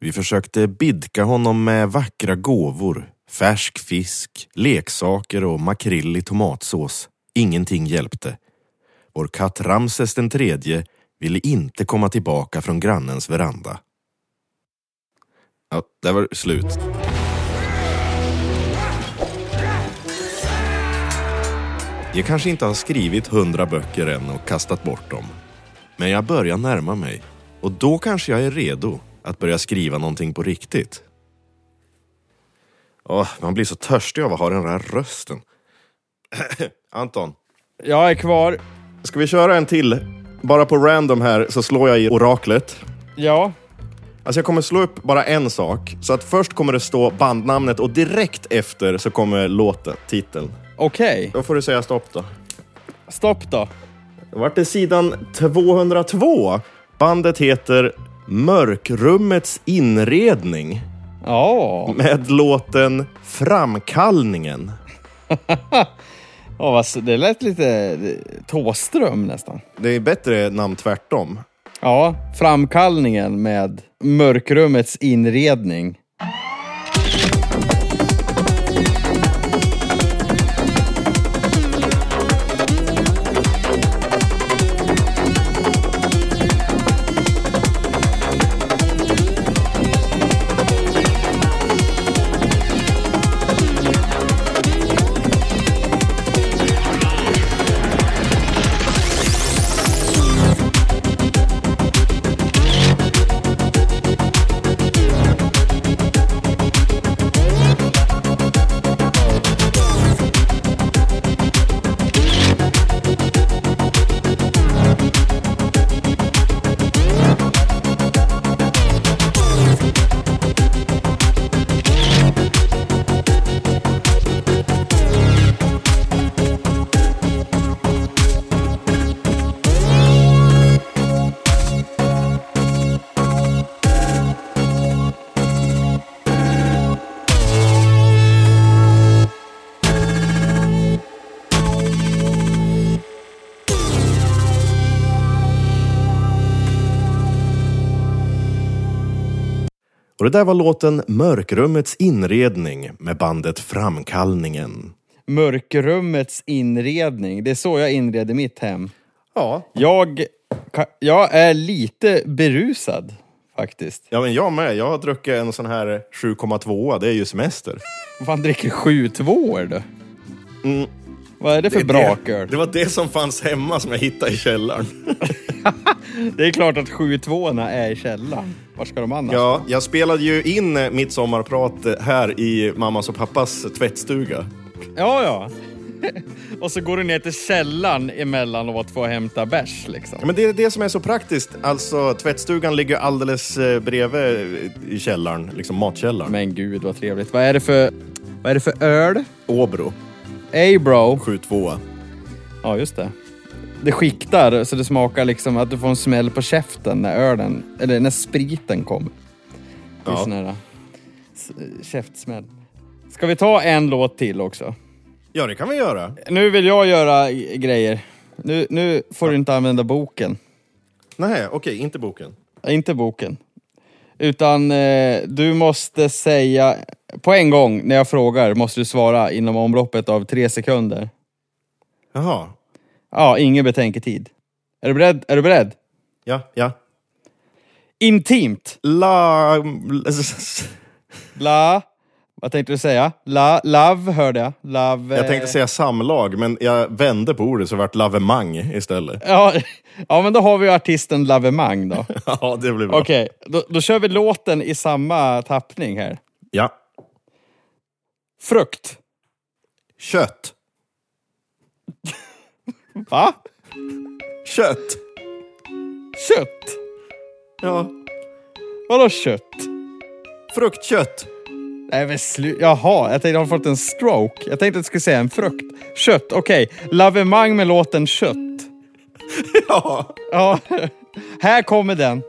Vi 0.00 0.12
försökte 0.12 0.68
bidka 0.68 1.24
honom 1.24 1.64
med 1.64 1.92
vackra 1.92 2.34
gåvor, 2.34 3.10
färsk 3.30 3.78
fisk, 3.78 4.48
leksaker 4.54 5.44
och 5.44 5.60
makrill 5.60 6.16
i 6.16 6.22
tomatsås. 6.22 7.08
Ingenting 7.34 7.86
hjälpte. 7.86 8.38
Vår 9.14 9.28
katt 9.28 9.60
Ramses 9.60 10.14
den 10.14 10.30
tredje 10.30 10.84
ville 11.20 11.38
inte 11.38 11.84
komma 11.84 12.08
tillbaka 12.08 12.62
från 12.62 12.80
grannens 12.80 13.30
veranda. 13.30 13.80
Ja, 15.70 15.82
där 16.02 16.12
var 16.12 16.20
det 16.30 16.36
slut. 16.36 16.78
Jag 22.14 22.26
kanske 22.26 22.50
inte 22.50 22.64
har 22.64 22.74
skrivit 22.74 23.26
hundra 23.26 23.66
böcker 23.66 24.06
än 24.06 24.30
och 24.30 24.48
kastat 24.48 24.84
bort 24.84 25.10
dem. 25.10 25.24
Men 25.96 26.10
jag 26.10 26.24
börjar 26.24 26.56
närma 26.56 26.94
mig. 26.94 27.22
Och 27.60 27.72
då 27.72 27.98
kanske 27.98 28.32
jag 28.32 28.40
är 28.42 28.50
redo 28.50 29.00
att 29.22 29.38
börja 29.38 29.58
skriva 29.58 29.98
någonting 29.98 30.34
på 30.34 30.42
riktigt. 30.42 31.02
Åh, 33.04 33.28
man 33.40 33.54
blir 33.54 33.64
så 33.64 33.74
törstig 33.74 34.22
av 34.22 34.32
att 34.32 34.38
ha 34.38 34.50
den 34.50 34.62
där 34.62 34.78
rösten. 34.78 35.40
Anton, 36.92 37.32
Jag 37.84 38.10
är 38.10 38.14
kvar. 38.14 38.58
ska 39.02 39.18
vi 39.18 39.26
köra 39.26 39.56
en 39.56 39.66
till? 39.66 40.23
Bara 40.44 40.66
på 40.66 40.76
random 40.76 41.20
här 41.20 41.46
så 41.50 41.62
slår 41.62 41.88
jag 41.88 42.00
i 42.00 42.08
oraklet. 42.10 42.76
Ja. 43.16 43.52
Alltså 44.24 44.38
jag 44.38 44.44
kommer 44.46 44.60
slå 44.62 44.80
upp 44.80 45.02
bara 45.02 45.24
en 45.24 45.50
sak. 45.50 45.96
Så 46.02 46.12
att 46.12 46.24
först 46.24 46.52
kommer 46.54 46.72
det 46.72 46.80
stå 46.80 47.10
bandnamnet 47.10 47.80
och 47.80 47.90
direkt 47.90 48.46
efter 48.52 48.98
så 48.98 49.10
kommer 49.10 49.48
låten, 49.48 49.96
titeln. 50.08 50.52
Okej. 50.76 51.30
Då 51.34 51.42
får 51.42 51.54
du 51.54 51.62
säga 51.62 51.82
stopp 51.82 52.04
då. 52.12 52.24
Stopp 53.08 53.50
då. 53.50 53.68
Då 54.32 54.38
vart 54.38 54.54
det 54.54 54.64
sidan 54.64 55.26
202. 55.36 56.60
Bandet 56.98 57.38
heter 57.38 57.92
Mörkrummets 58.26 59.60
inredning 59.64 60.80
Ja. 61.26 61.94
med 61.96 62.30
låten 62.30 63.06
Framkallningen. 63.24 64.72
S- 66.80 66.96
det 67.02 67.16
lät 67.16 67.42
lite 67.42 67.98
Tåström 68.46 69.26
nästan. 69.26 69.60
Det 69.76 69.88
är 69.88 70.00
bättre 70.00 70.50
namn 70.50 70.76
tvärtom. 70.76 71.40
Ja, 71.80 72.14
framkallningen 72.38 73.42
med 73.42 73.82
mörkrummets 74.04 74.96
inredning. 74.96 75.98
Och 150.24 150.30
det 150.30 150.38
där 150.38 150.44
var 150.44 150.54
låten 150.54 151.02
Mörkrummets 151.08 151.96
inredning 151.98 152.90
med 152.98 153.16
bandet 153.16 153.58
Framkallningen. 153.58 154.92
Mörkrummets 155.26 156.42
inredning. 156.46 157.44
Det 157.44 157.50
är 157.50 157.54
så 157.54 157.78
jag 157.78 157.92
inreder 157.92 158.34
mitt 158.34 158.58
hem. 158.58 158.90
Ja. 159.34 159.62
Jag, 159.72 160.24
jag 160.98 161.34
är 161.34 161.54
lite 161.54 162.22
berusad 162.26 163.14
faktiskt. 163.56 164.02
Ja, 164.10 164.20
men 164.20 164.34
jag 164.34 164.52
med. 164.52 164.76
Jag 164.76 164.88
har 164.90 164.98
druckit 164.98 165.34
en 165.34 165.52
sån 165.52 165.66
här 165.66 166.02
7,2. 166.22 167.00
Det 167.00 167.08
är 167.08 167.12
ju 167.12 167.24
semester. 167.24 167.78
Vad 168.20 168.26
fan 168.26 168.42
dricker 168.42 168.70
sju 168.70 169.08
tvåor 169.08 169.64
du? 169.64 169.82
Mm. 170.68 170.88
Vad 171.38 171.56
är 171.56 171.62
det 171.62 171.70
för 171.70 171.78
Det- 171.78 171.84
braköl? 171.84 172.48
Det 172.48 172.56
var 172.56 172.68
det 172.72 172.88
som 172.88 173.08
fanns 173.08 173.42
hemma 173.42 173.80
som 173.80 173.90
jag 173.92 173.98
hittade 173.98 174.32
i 174.32 174.36
källaren. 174.36 174.86
Det 176.36 176.46
är 176.46 176.50
klart 176.50 176.76
att 176.78 176.90
sju 176.90 177.18
tvåorna 177.18 177.70
är 177.70 177.90
i 177.90 177.96
källaren. 177.96 178.54
Var 178.76 178.84
ska 178.84 179.00
de 179.00 179.12
annars? 179.12 179.32
Ja, 179.34 179.62
jag 179.68 179.82
spelade 179.82 180.22
ju 180.22 180.42
in 180.42 180.76
eh, 180.76 180.90
mitt 180.90 181.12
sommarprat 181.12 182.00
här 182.00 182.40
i 182.40 182.72
mammas 182.76 183.08
och 183.08 183.14
pappas 183.14 183.62
tvättstuga. 183.78 184.46
ja. 184.96 185.22
ja. 185.22 185.50
och 186.60 186.72
så 186.72 186.80
går 186.80 186.96
du 186.96 187.02
ner 187.04 187.18
till 187.18 187.32
källaren 187.32 188.10
emellanåt 188.10 188.90
för 188.90 189.04
att 189.04 189.10
hämta 189.10 189.46
bärs 189.46 189.88
liksom. 189.88 190.18
Ja, 190.20 190.26
men 190.26 190.34
det 190.34 190.44
är 190.44 190.52
det 190.52 190.70
som 190.70 190.82
är 190.82 190.88
så 190.88 191.00
praktiskt. 191.00 191.50
Alltså, 191.62 192.14
tvättstugan 192.14 192.76
ligger 192.76 192.96
alldeles 192.96 193.58
eh, 193.58 193.80
bredvid 193.80 194.56
eh, 194.88 194.94
i 194.94 194.98
källaren, 194.98 195.50
liksom 195.56 195.76
matkällaren. 195.76 196.32
Men 196.32 196.54
gud 196.54 196.82
vad 196.82 196.96
trevligt. 196.96 197.32
Vad 197.32 197.42
är 197.42 197.52
det 197.52 197.60
för, 197.60 197.90
vad 198.42 198.50
är 198.50 198.54
det 198.54 198.60
för 198.60 198.82
öl? 198.82 199.24
Åbro, 199.46 199.92
Ey 200.52 200.78
bro. 200.78 201.16
7,2. 201.16 201.78
Ja, 202.62 202.76
just 202.78 202.96
det. 202.96 203.08
Det 203.84 203.92
skiktar 203.92 204.64
så 204.64 204.76
det 204.76 204.84
smakar 204.84 205.24
liksom 205.24 205.56
att 205.56 205.70
du 205.70 205.78
får 205.78 205.88
en 205.88 205.96
smäll 205.96 206.30
på 206.30 206.42
käften 206.42 207.02
när 207.02 207.16
ölen, 207.16 207.76
eller 207.80 208.00
när 208.00 208.10
spriten 208.10 208.84
kommer. 208.84 209.10
Det 210.04 210.10
är 210.10 210.14
Ja. 210.14 210.16
sån 210.24 210.32
här 210.32 210.54
käftsmäll. 211.82 212.44
Ska 213.10 213.26
vi 213.26 213.36
ta 213.36 213.62
en 213.62 213.86
låt 213.86 214.18
till 214.18 214.40
också? 214.40 214.74
Ja, 215.32 215.46
det 215.46 215.54
kan 215.54 215.68
vi 215.68 215.76
göra. 215.76 216.14
Nu 216.30 216.50
vill 216.50 216.64
jag 216.66 216.86
göra 216.86 217.32
grejer. 217.54 217.98
Nu, 218.36 218.66
nu 218.70 219.02
får 219.10 219.28
du 219.28 219.34
inte 219.36 219.54
använda 219.54 219.84
boken. 219.84 220.38
Nej, 221.16 221.46
okej, 221.52 221.78
inte 221.78 221.98
boken. 221.98 222.36
Inte 222.68 222.94
boken. 222.94 223.36
Utan 224.18 224.70
eh, 224.70 225.20
du 225.26 225.54
måste 225.54 226.08
säga, 226.08 226.76
på 227.22 227.32
en 227.32 227.50
gång 227.50 227.82
när 227.88 227.96
jag 227.96 228.08
frågar 228.08 228.54
måste 228.54 228.80
du 228.80 228.84
svara 228.84 229.32
inom 229.32 229.56
omloppet 229.56 230.08
av 230.08 230.24
tre 230.24 230.48
sekunder. 230.48 231.08
Jaha. 232.12 232.46
Ja, 233.14 233.38
ingen 233.38 233.64
betänketid. 233.64 234.28
Är 234.82 234.88
du 234.88 234.94
beredd? 234.94 235.24
Är 235.28 235.36
du 235.36 235.42
beredd? 235.42 235.74
Ja, 236.24 236.40
ja. 236.54 236.70
Intimt. 238.00 238.78
La... 238.82 239.56
La... 241.34 241.82
Vad 242.34 242.52
tänkte 242.52 242.72
du 242.72 242.78
säga? 242.78 243.12
La, 243.24 243.60
love 243.64 244.12
hörde 244.12 244.40
jag. 244.40 244.52
Love... 244.60 245.16
Jag 245.16 245.26
tänkte 245.26 245.46
eh, 245.46 245.52
säga 245.52 245.66
samlag, 245.66 246.38
men 246.38 246.58
jag 246.60 246.98
vände 246.98 247.34
på 247.34 247.44
ordet 247.44 247.68
så 247.68 247.74
det 247.74 247.78
vart 247.78 247.94
lavemang 247.94 248.56
istället. 248.56 249.22
Ja, 249.26 249.52
ja, 250.08 250.22
men 250.22 250.32
då 250.32 250.40
har 250.40 250.58
vi 250.58 250.66
ju 250.66 250.72
artisten 250.72 251.24
Lavemang 251.24 251.88
då. 251.88 252.06
Ja, 252.26 252.58
det 252.62 252.72
blir 252.72 252.86
bra. 252.86 253.00
Okej, 253.00 253.28
då, 253.46 253.62
då 253.68 253.80
kör 253.80 253.98
vi 253.98 254.08
låten 254.08 254.62
i 254.62 254.74
samma 254.74 255.42
tappning 255.42 255.98
här. 255.98 256.18
Ja. 256.50 256.72
Frukt. 258.42 258.98
Kött. 259.98 260.53
Va? 262.94 263.32
Kött. 264.44 264.96
Kött? 266.28 266.78
Ja. 267.62 267.90
Vadå 268.88 269.08
kött? 269.08 269.40
Fruktkött. 270.54 271.26
Nej 271.90 272.06
men 272.06 272.18
slu... 272.18 272.56
Jaha, 272.60 273.12
jag 273.12 273.22
tänkte 273.22 273.38
har 273.38 273.46
fått 273.46 273.66
en 273.66 273.76
stroke. 273.76 274.42
Jag 274.46 274.58
tänkte 274.58 274.66
att 274.66 274.74
jag 274.74 274.84
skulle 274.84 275.00
säga 275.00 275.18
en 275.18 275.30
frukt. 275.30 275.64
Kött, 275.96 276.32
okej. 276.32 276.68
Lavemang 276.90 277.56
med 277.56 277.66
låten 277.66 278.06
Kött. 278.06 278.36
Ja. 279.68 280.14
Ja, 280.32 280.58
här 281.40 281.62
kommer 281.62 281.94
den. 281.94 282.22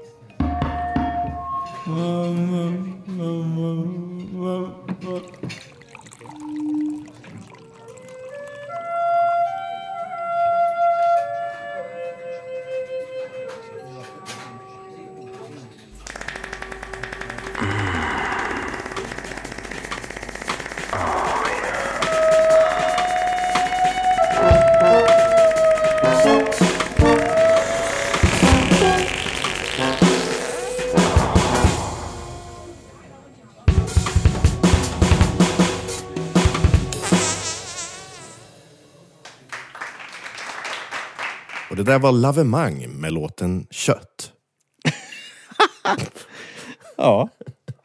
Det 41.96 42.00
var 42.00 42.12
Lavemang 42.12 42.88
med 42.90 43.14
låten 43.14 43.68
Kött. 43.72 44.32
Ja, 46.98 47.30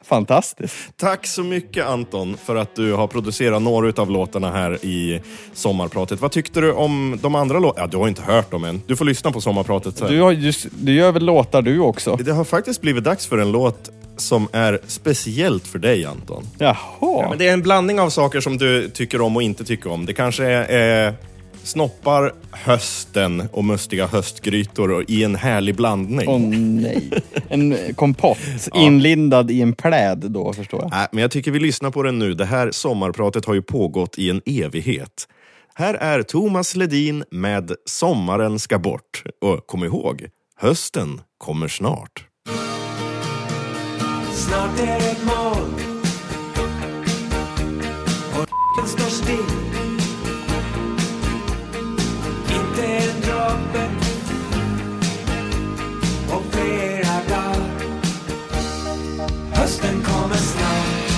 fantastiskt. 0.05 0.97
Tack 0.97 1.27
så 1.27 1.43
mycket 1.43 1.87
Anton 1.87 2.37
för 2.37 2.57
att 2.57 2.75
du 2.77 2.93
har 2.93 3.07
producerat 3.07 3.63
några 3.63 4.03
av 4.03 4.11
låtarna 4.11 4.53
här 4.53 4.85
i 4.85 5.23
sommarpratet. 5.53 6.21
Vad 6.21 6.33
tyckte 6.33 6.61
du 6.61 6.73
om 6.73 7.19
de 7.23 7.35
andra 7.35 7.59
låtarna? 7.59 7.85
Ja, 7.85 7.91
du 7.91 7.97
har 7.97 8.09
inte 8.09 8.23
hört 8.23 8.51
dem 8.51 8.65
än. 8.65 8.83
Du 8.87 8.97
får 8.97 9.05
lyssna 9.05 9.33
på 9.33 9.41
sommarpratet 9.41 9.99
sen. 9.99 10.09
Du, 10.09 10.21
har 10.21 10.33
just, 10.33 10.67
du 10.71 10.95
gör 10.95 11.13
väl 11.13 11.25
låtar 11.25 11.63
du 11.63 11.81
också? 11.81 12.17
Det 12.17 12.33
har 12.33 12.45
faktiskt 12.45 12.81
blivit 12.81 13.05
dags 13.05 13.27
för 13.27 13.39
en 13.39 13.53
låt 13.53 13.91
som 14.17 14.49
är 14.53 14.81
speciellt 14.87 15.67
för 15.67 15.79
dig 15.79 16.05
Anton. 16.05 16.47
Jaha. 16.59 17.29
Men 17.29 17.39
det 17.39 17.49
är 17.49 17.53
en 17.53 17.63
blandning 17.63 18.01
av 18.01 18.11
saker 18.11 18.41
som 18.41 18.59
du 18.59 18.89
tycker 18.89 19.21
om 19.21 19.37
och 19.37 19.43
inte 19.43 19.65
tycker 19.65 19.91
om. 19.91 20.07
Det 20.07 20.13
kanske 20.13 20.45
är 20.45 21.07
eh, 21.07 21.15
snoppar, 21.65 22.35
hösten 22.51 23.49
och 23.53 23.65
mustiga 23.65 24.07
höstgrytor 24.07 25.05
i 25.09 25.25
en 25.25 25.37
härlig 25.37 25.77
blandning. 25.77 26.29
Åh 26.29 26.41
nej. 26.41 27.11
En 27.49 27.77
kompott 27.95 28.39
inlindad 28.75 29.51
i 29.51 29.63
en 29.63 29.73
pläd 29.73 30.19
då 30.19 30.53
förstår 30.53 30.81
jag. 30.81 30.91
Nej, 30.91 31.09
men 31.13 31.23
jag 31.23 31.31
tycker 31.31 31.51
vi 31.51 31.59
lyssnar 31.59 31.91
på 31.91 32.03
den 32.03 32.19
nu. 32.19 32.35
Det 32.35 32.45
här 32.45 32.71
sommarpratet 32.71 33.45
har 33.45 33.55
ju 33.55 33.63
pågått 33.63 34.19
i 34.19 34.31
en 34.31 34.41
evighet. 34.47 35.29
Här 35.75 35.95
är 35.95 36.23
Thomas 36.23 36.77
Ledin 36.77 37.25
med 37.31 37.73
Sommaren 37.85 38.59
ska 38.59 38.79
bort. 38.79 39.23
Och 39.41 39.67
kom 39.67 39.85
ihåg, 39.85 40.27
hösten 40.57 41.21
kommer 41.39 41.69
snart. 41.69 42.27
Snart 44.33 44.81
är 44.81 45.01
det 45.01 45.17
moln 45.25 45.75
och 48.83 48.89
står 48.89 49.11
still. 49.11 49.70
Öppet 53.75 54.31
på 56.29 56.43
flera 56.51 57.15
dagar. 57.29 57.57
Hösten 59.55 60.03
kommer 60.03 60.37
snart. 60.37 61.11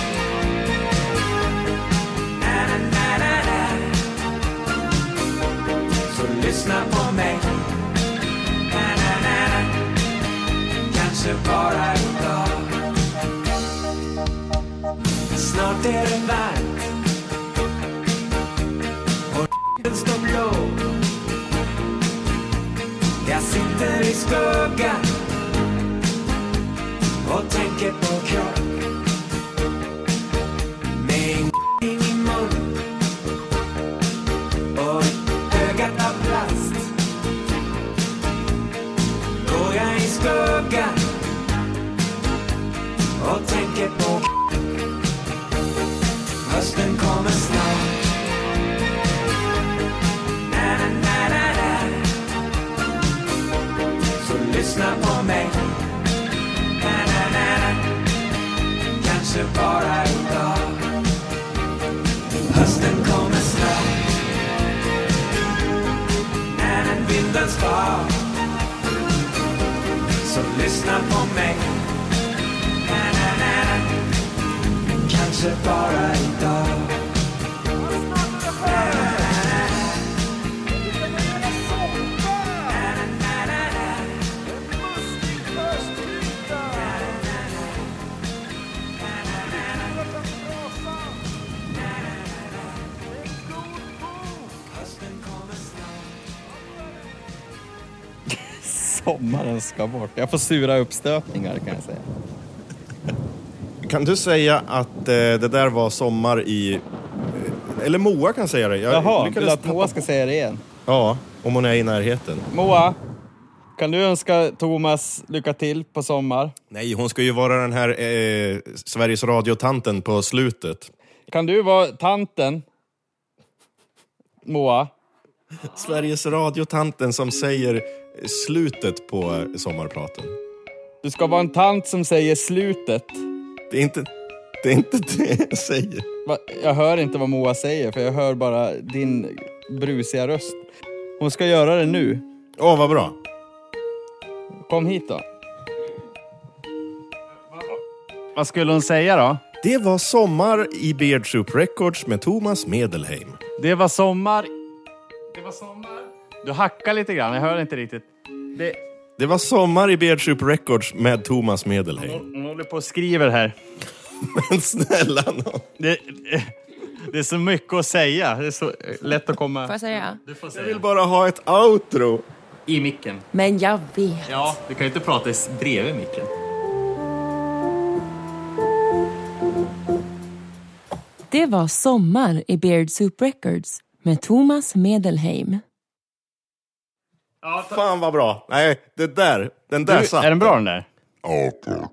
Na, 2.41 2.67
na, 2.69 3.19
na, 3.19 3.35
na. 3.47 3.69
Så 6.17 6.47
lyssna 6.47 6.83
på 6.91 7.13
mig. 7.13 7.39
Na, 8.73 8.87
na, 8.97 9.15
na, 9.23 9.49
na. 9.49 9.61
Kanske 10.95 11.35
bara 11.47 11.95
idag. 11.95 12.49
Snart 15.37 15.87
är 15.87 16.07
det 16.07 16.21
varmt 16.29 16.72
sitter 24.33 24.51
i 24.51 24.77
skuggan 24.77 25.01
och 27.29 27.51
tänker 27.51 27.93
på 27.93 28.27
kropp. 28.27 28.42
Sommaren 99.05 99.61
ska 99.61 99.87
bort. 99.87 100.11
Jag 100.15 100.31
får 100.31 100.39
sura 100.39 100.79
uppstötningar 100.79 101.59
kan 101.59 101.75
jag 101.75 101.83
säga. 101.83 101.99
Kan 103.89 104.05
du 104.05 104.17
säga 104.17 104.63
att 104.67 104.97
eh, 104.97 105.05
det 105.15 105.49
där 105.49 105.69
var 105.69 105.91
sommar 105.91 106.43
i... 106.43 106.73
eh, 106.75 107.87
Eller 107.87 107.99
Moa 107.99 108.33
kan 108.33 108.49
säga 108.49 108.69
det. 108.69 108.77
Jag 108.77 108.93
Jaha, 108.95 109.31
vill 109.31 109.49
att 109.49 109.65
Moa 109.65 109.89
ska 109.89 110.03
säga 110.03 110.27
det 110.27 110.33
igen? 110.33 110.59
Ja, 110.87 111.19
om 111.43 111.55
hon 111.55 111.65
är 111.65 111.75
i 111.75 111.83
närheten. 111.83 112.39
Moa, 112.55 112.95
kan 113.79 113.91
du 113.91 114.05
önska 114.05 114.51
Thomas 114.59 115.25
lycka 115.29 115.53
till 115.53 115.85
på 115.85 116.03
sommar? 116.03 116.51
Nej, 116.69 116.93
hon 116.93 117.09
ska 117.09 117.23
ju 117.23 117.33
vara 117.33 117.63
den 117.63 117.73
här 117.73 117.89
eh, 117.89 118.59
Sveriges 118.75 119.25
Radio-tanten 119.25 120.03
på 120.03 120.23
slutet. 120.23 120.91
Kan 121.33 121.47
du 121.47 121.63
vara 121.63 121.87
tanten? 121.87 122.63
Moa? 124.47 124.89
Sveriges 125.77 126.27
Radio-tanten 126.27 127.13
som 127.13 127.31
säger 127.31 127.83
slutet 128.47 129.09
på 129.09 129.45
sommarpraten. 129.57 130.25
Du 131.03 131.11
ska 131.11 131.27
vara 131.27 131.41
en 131.41 131.53
tant 131.53 131.87
som 131.87 132.05
säger 132.05 132.35
slutet. 132.35 133.05
Det 133.71 133.79
är 133.79 133.83
inte 133.83 134.05
det, 134.63 134.73
är 134.73 134.77
inte 134.77 134.99
det 134.99 135.47
jag 135.51 135.59
säger. 135.59 136.29
Va? 136.29 136.39
Jag 136.63 136.75
hör 136.75 136.97
inte 136.97 137.19
vad 137.19 137.29
Moa 137.29 137.55
säger, 137.55 137.93
för 137.93 138.01
jag 138.01 138.13
hör 138.13 138.35
bara 138.35 138.73
din 138.73 139.39
brusiga 139.71 140.29
röst. 140.29 140.55
Hon 141.21 141.31
ska 141.31 141.47
göra 141.47 141.77
det 141.77 141.87
nu. 141.87 142.21
Åh, 142.59 142.79
vad 142.79 142.91
bra. 142.91 143.13
Kom 144.71 144.87
hit 144.87 145.09
då. 145.09 145.21
Vad 148.37 148.47
skulle 148.47 148.73
hon 148.73 148.83
säga 148.83 149.17
då? 149.17 149.37
Det 149.63 149.79
var 149.79 149.99
sommar 149.99 150.67
i 150.75 150.95
Beard 150.95 151.31
Soup 151.33 151.55
Records 151.55 152.07
med 152.07 152.21
Thomas 152.21 152.67
Medelheim. 152.67 153.37
Det 153.63 153.75
var 153.75 153.89
sommar. 153.89 154.47
Det 155.35 155.41
var 155.41 155.53
sommar. 155.53 155.82
Du 156.47 156.53
hackar 156.53 156.95
lite 156.95 157.15
grann, 157.15 157.35
jag 157.35 157.41
hör 157.41 157.61
inte 157.61 157.77
riktigt. 157.77 158.03
Det... 158.59 158.73
Det 159.19 159.27
var 159.27 159.39
sommar 159.39 159.91
i 159.91 159.97
Beard 159.97 160.25
Soup 160.25 160.43
Records 160.43 160.95
med 160.95 161.25
Thomas 161.25 161.67
Medelheim. 161.67 162.11
Hon 162.35 162.45
håller 162.45 162.65
på 162.65 162.77
och 162.77 162.85
skriver 162.85 163.29
här. 163.29 163.53
Men 164.51 164.61
snälla 164.61 165.23
nån. 165.27 165.61
Det, 165.79 165.99
det 167.13 167.19
är 167.19 167.23
så 167.23 167.39
mycket 167.39 167.73
att 167.73 167.87
säga. 167.87 168.35
Det 168.35 168.47
är 168.47 168.51
så 168.51 168.73
lätt 169.01 169.31
att 169.31 169.37
komma... 169.37 169.67
Får 169.67 169.75
jag 169.75 169.81
säga? 169.81 170.19
Du 170.27 170.35
får 170.35 170.47
Jag 170.47 170.53
säga. 170.53 170.67
vill 170.67 170.81
bara 170.81 171.01
ha 171.01 171.29
ett 171.29 171.49
outro. 171.49 172.23
I 172.67 172.81
micken. 172.81 173.21
Men 173.31 173.59
jag 173.59 173.81
vet. 173.95 174.31
Ja, 174.31 174.57
du 174.69 174.75
kan 174.75 174.83
ju 174.83 174.87
inte 174.87 175.01
prata 175.01 175.31
bredvid 175.61 175.95
micken. 175.95 176.25
Det 181.31 181.47
var 181.47 181.67
Sommar 181.67 182.45
i 182.49 182.57
Beard 182.57 182.91
Soup 182.91 183.23
Records 183.23 183.79
med 184.03 184.21
Thomas 184.23 184.75
Medelheim. 184.75 185.59
Fan 187.71 188.01
vad 188.01 188.13
bra. 188.13 188.47
Nej, 188.49 188.81
det 188.97 189.17
där, 189.17 189.51
den 189.71 189.85
där 189.85 190.01
Du, 190.01 190.07
satt. 190.07 190.25
är 190.25 190.29
den 190.31 190.39
bra 190.39 190.55
den 190.55 190.65
där? 190.65 190.85
Ja, 191.23 191.51
tack. 191.65 191.91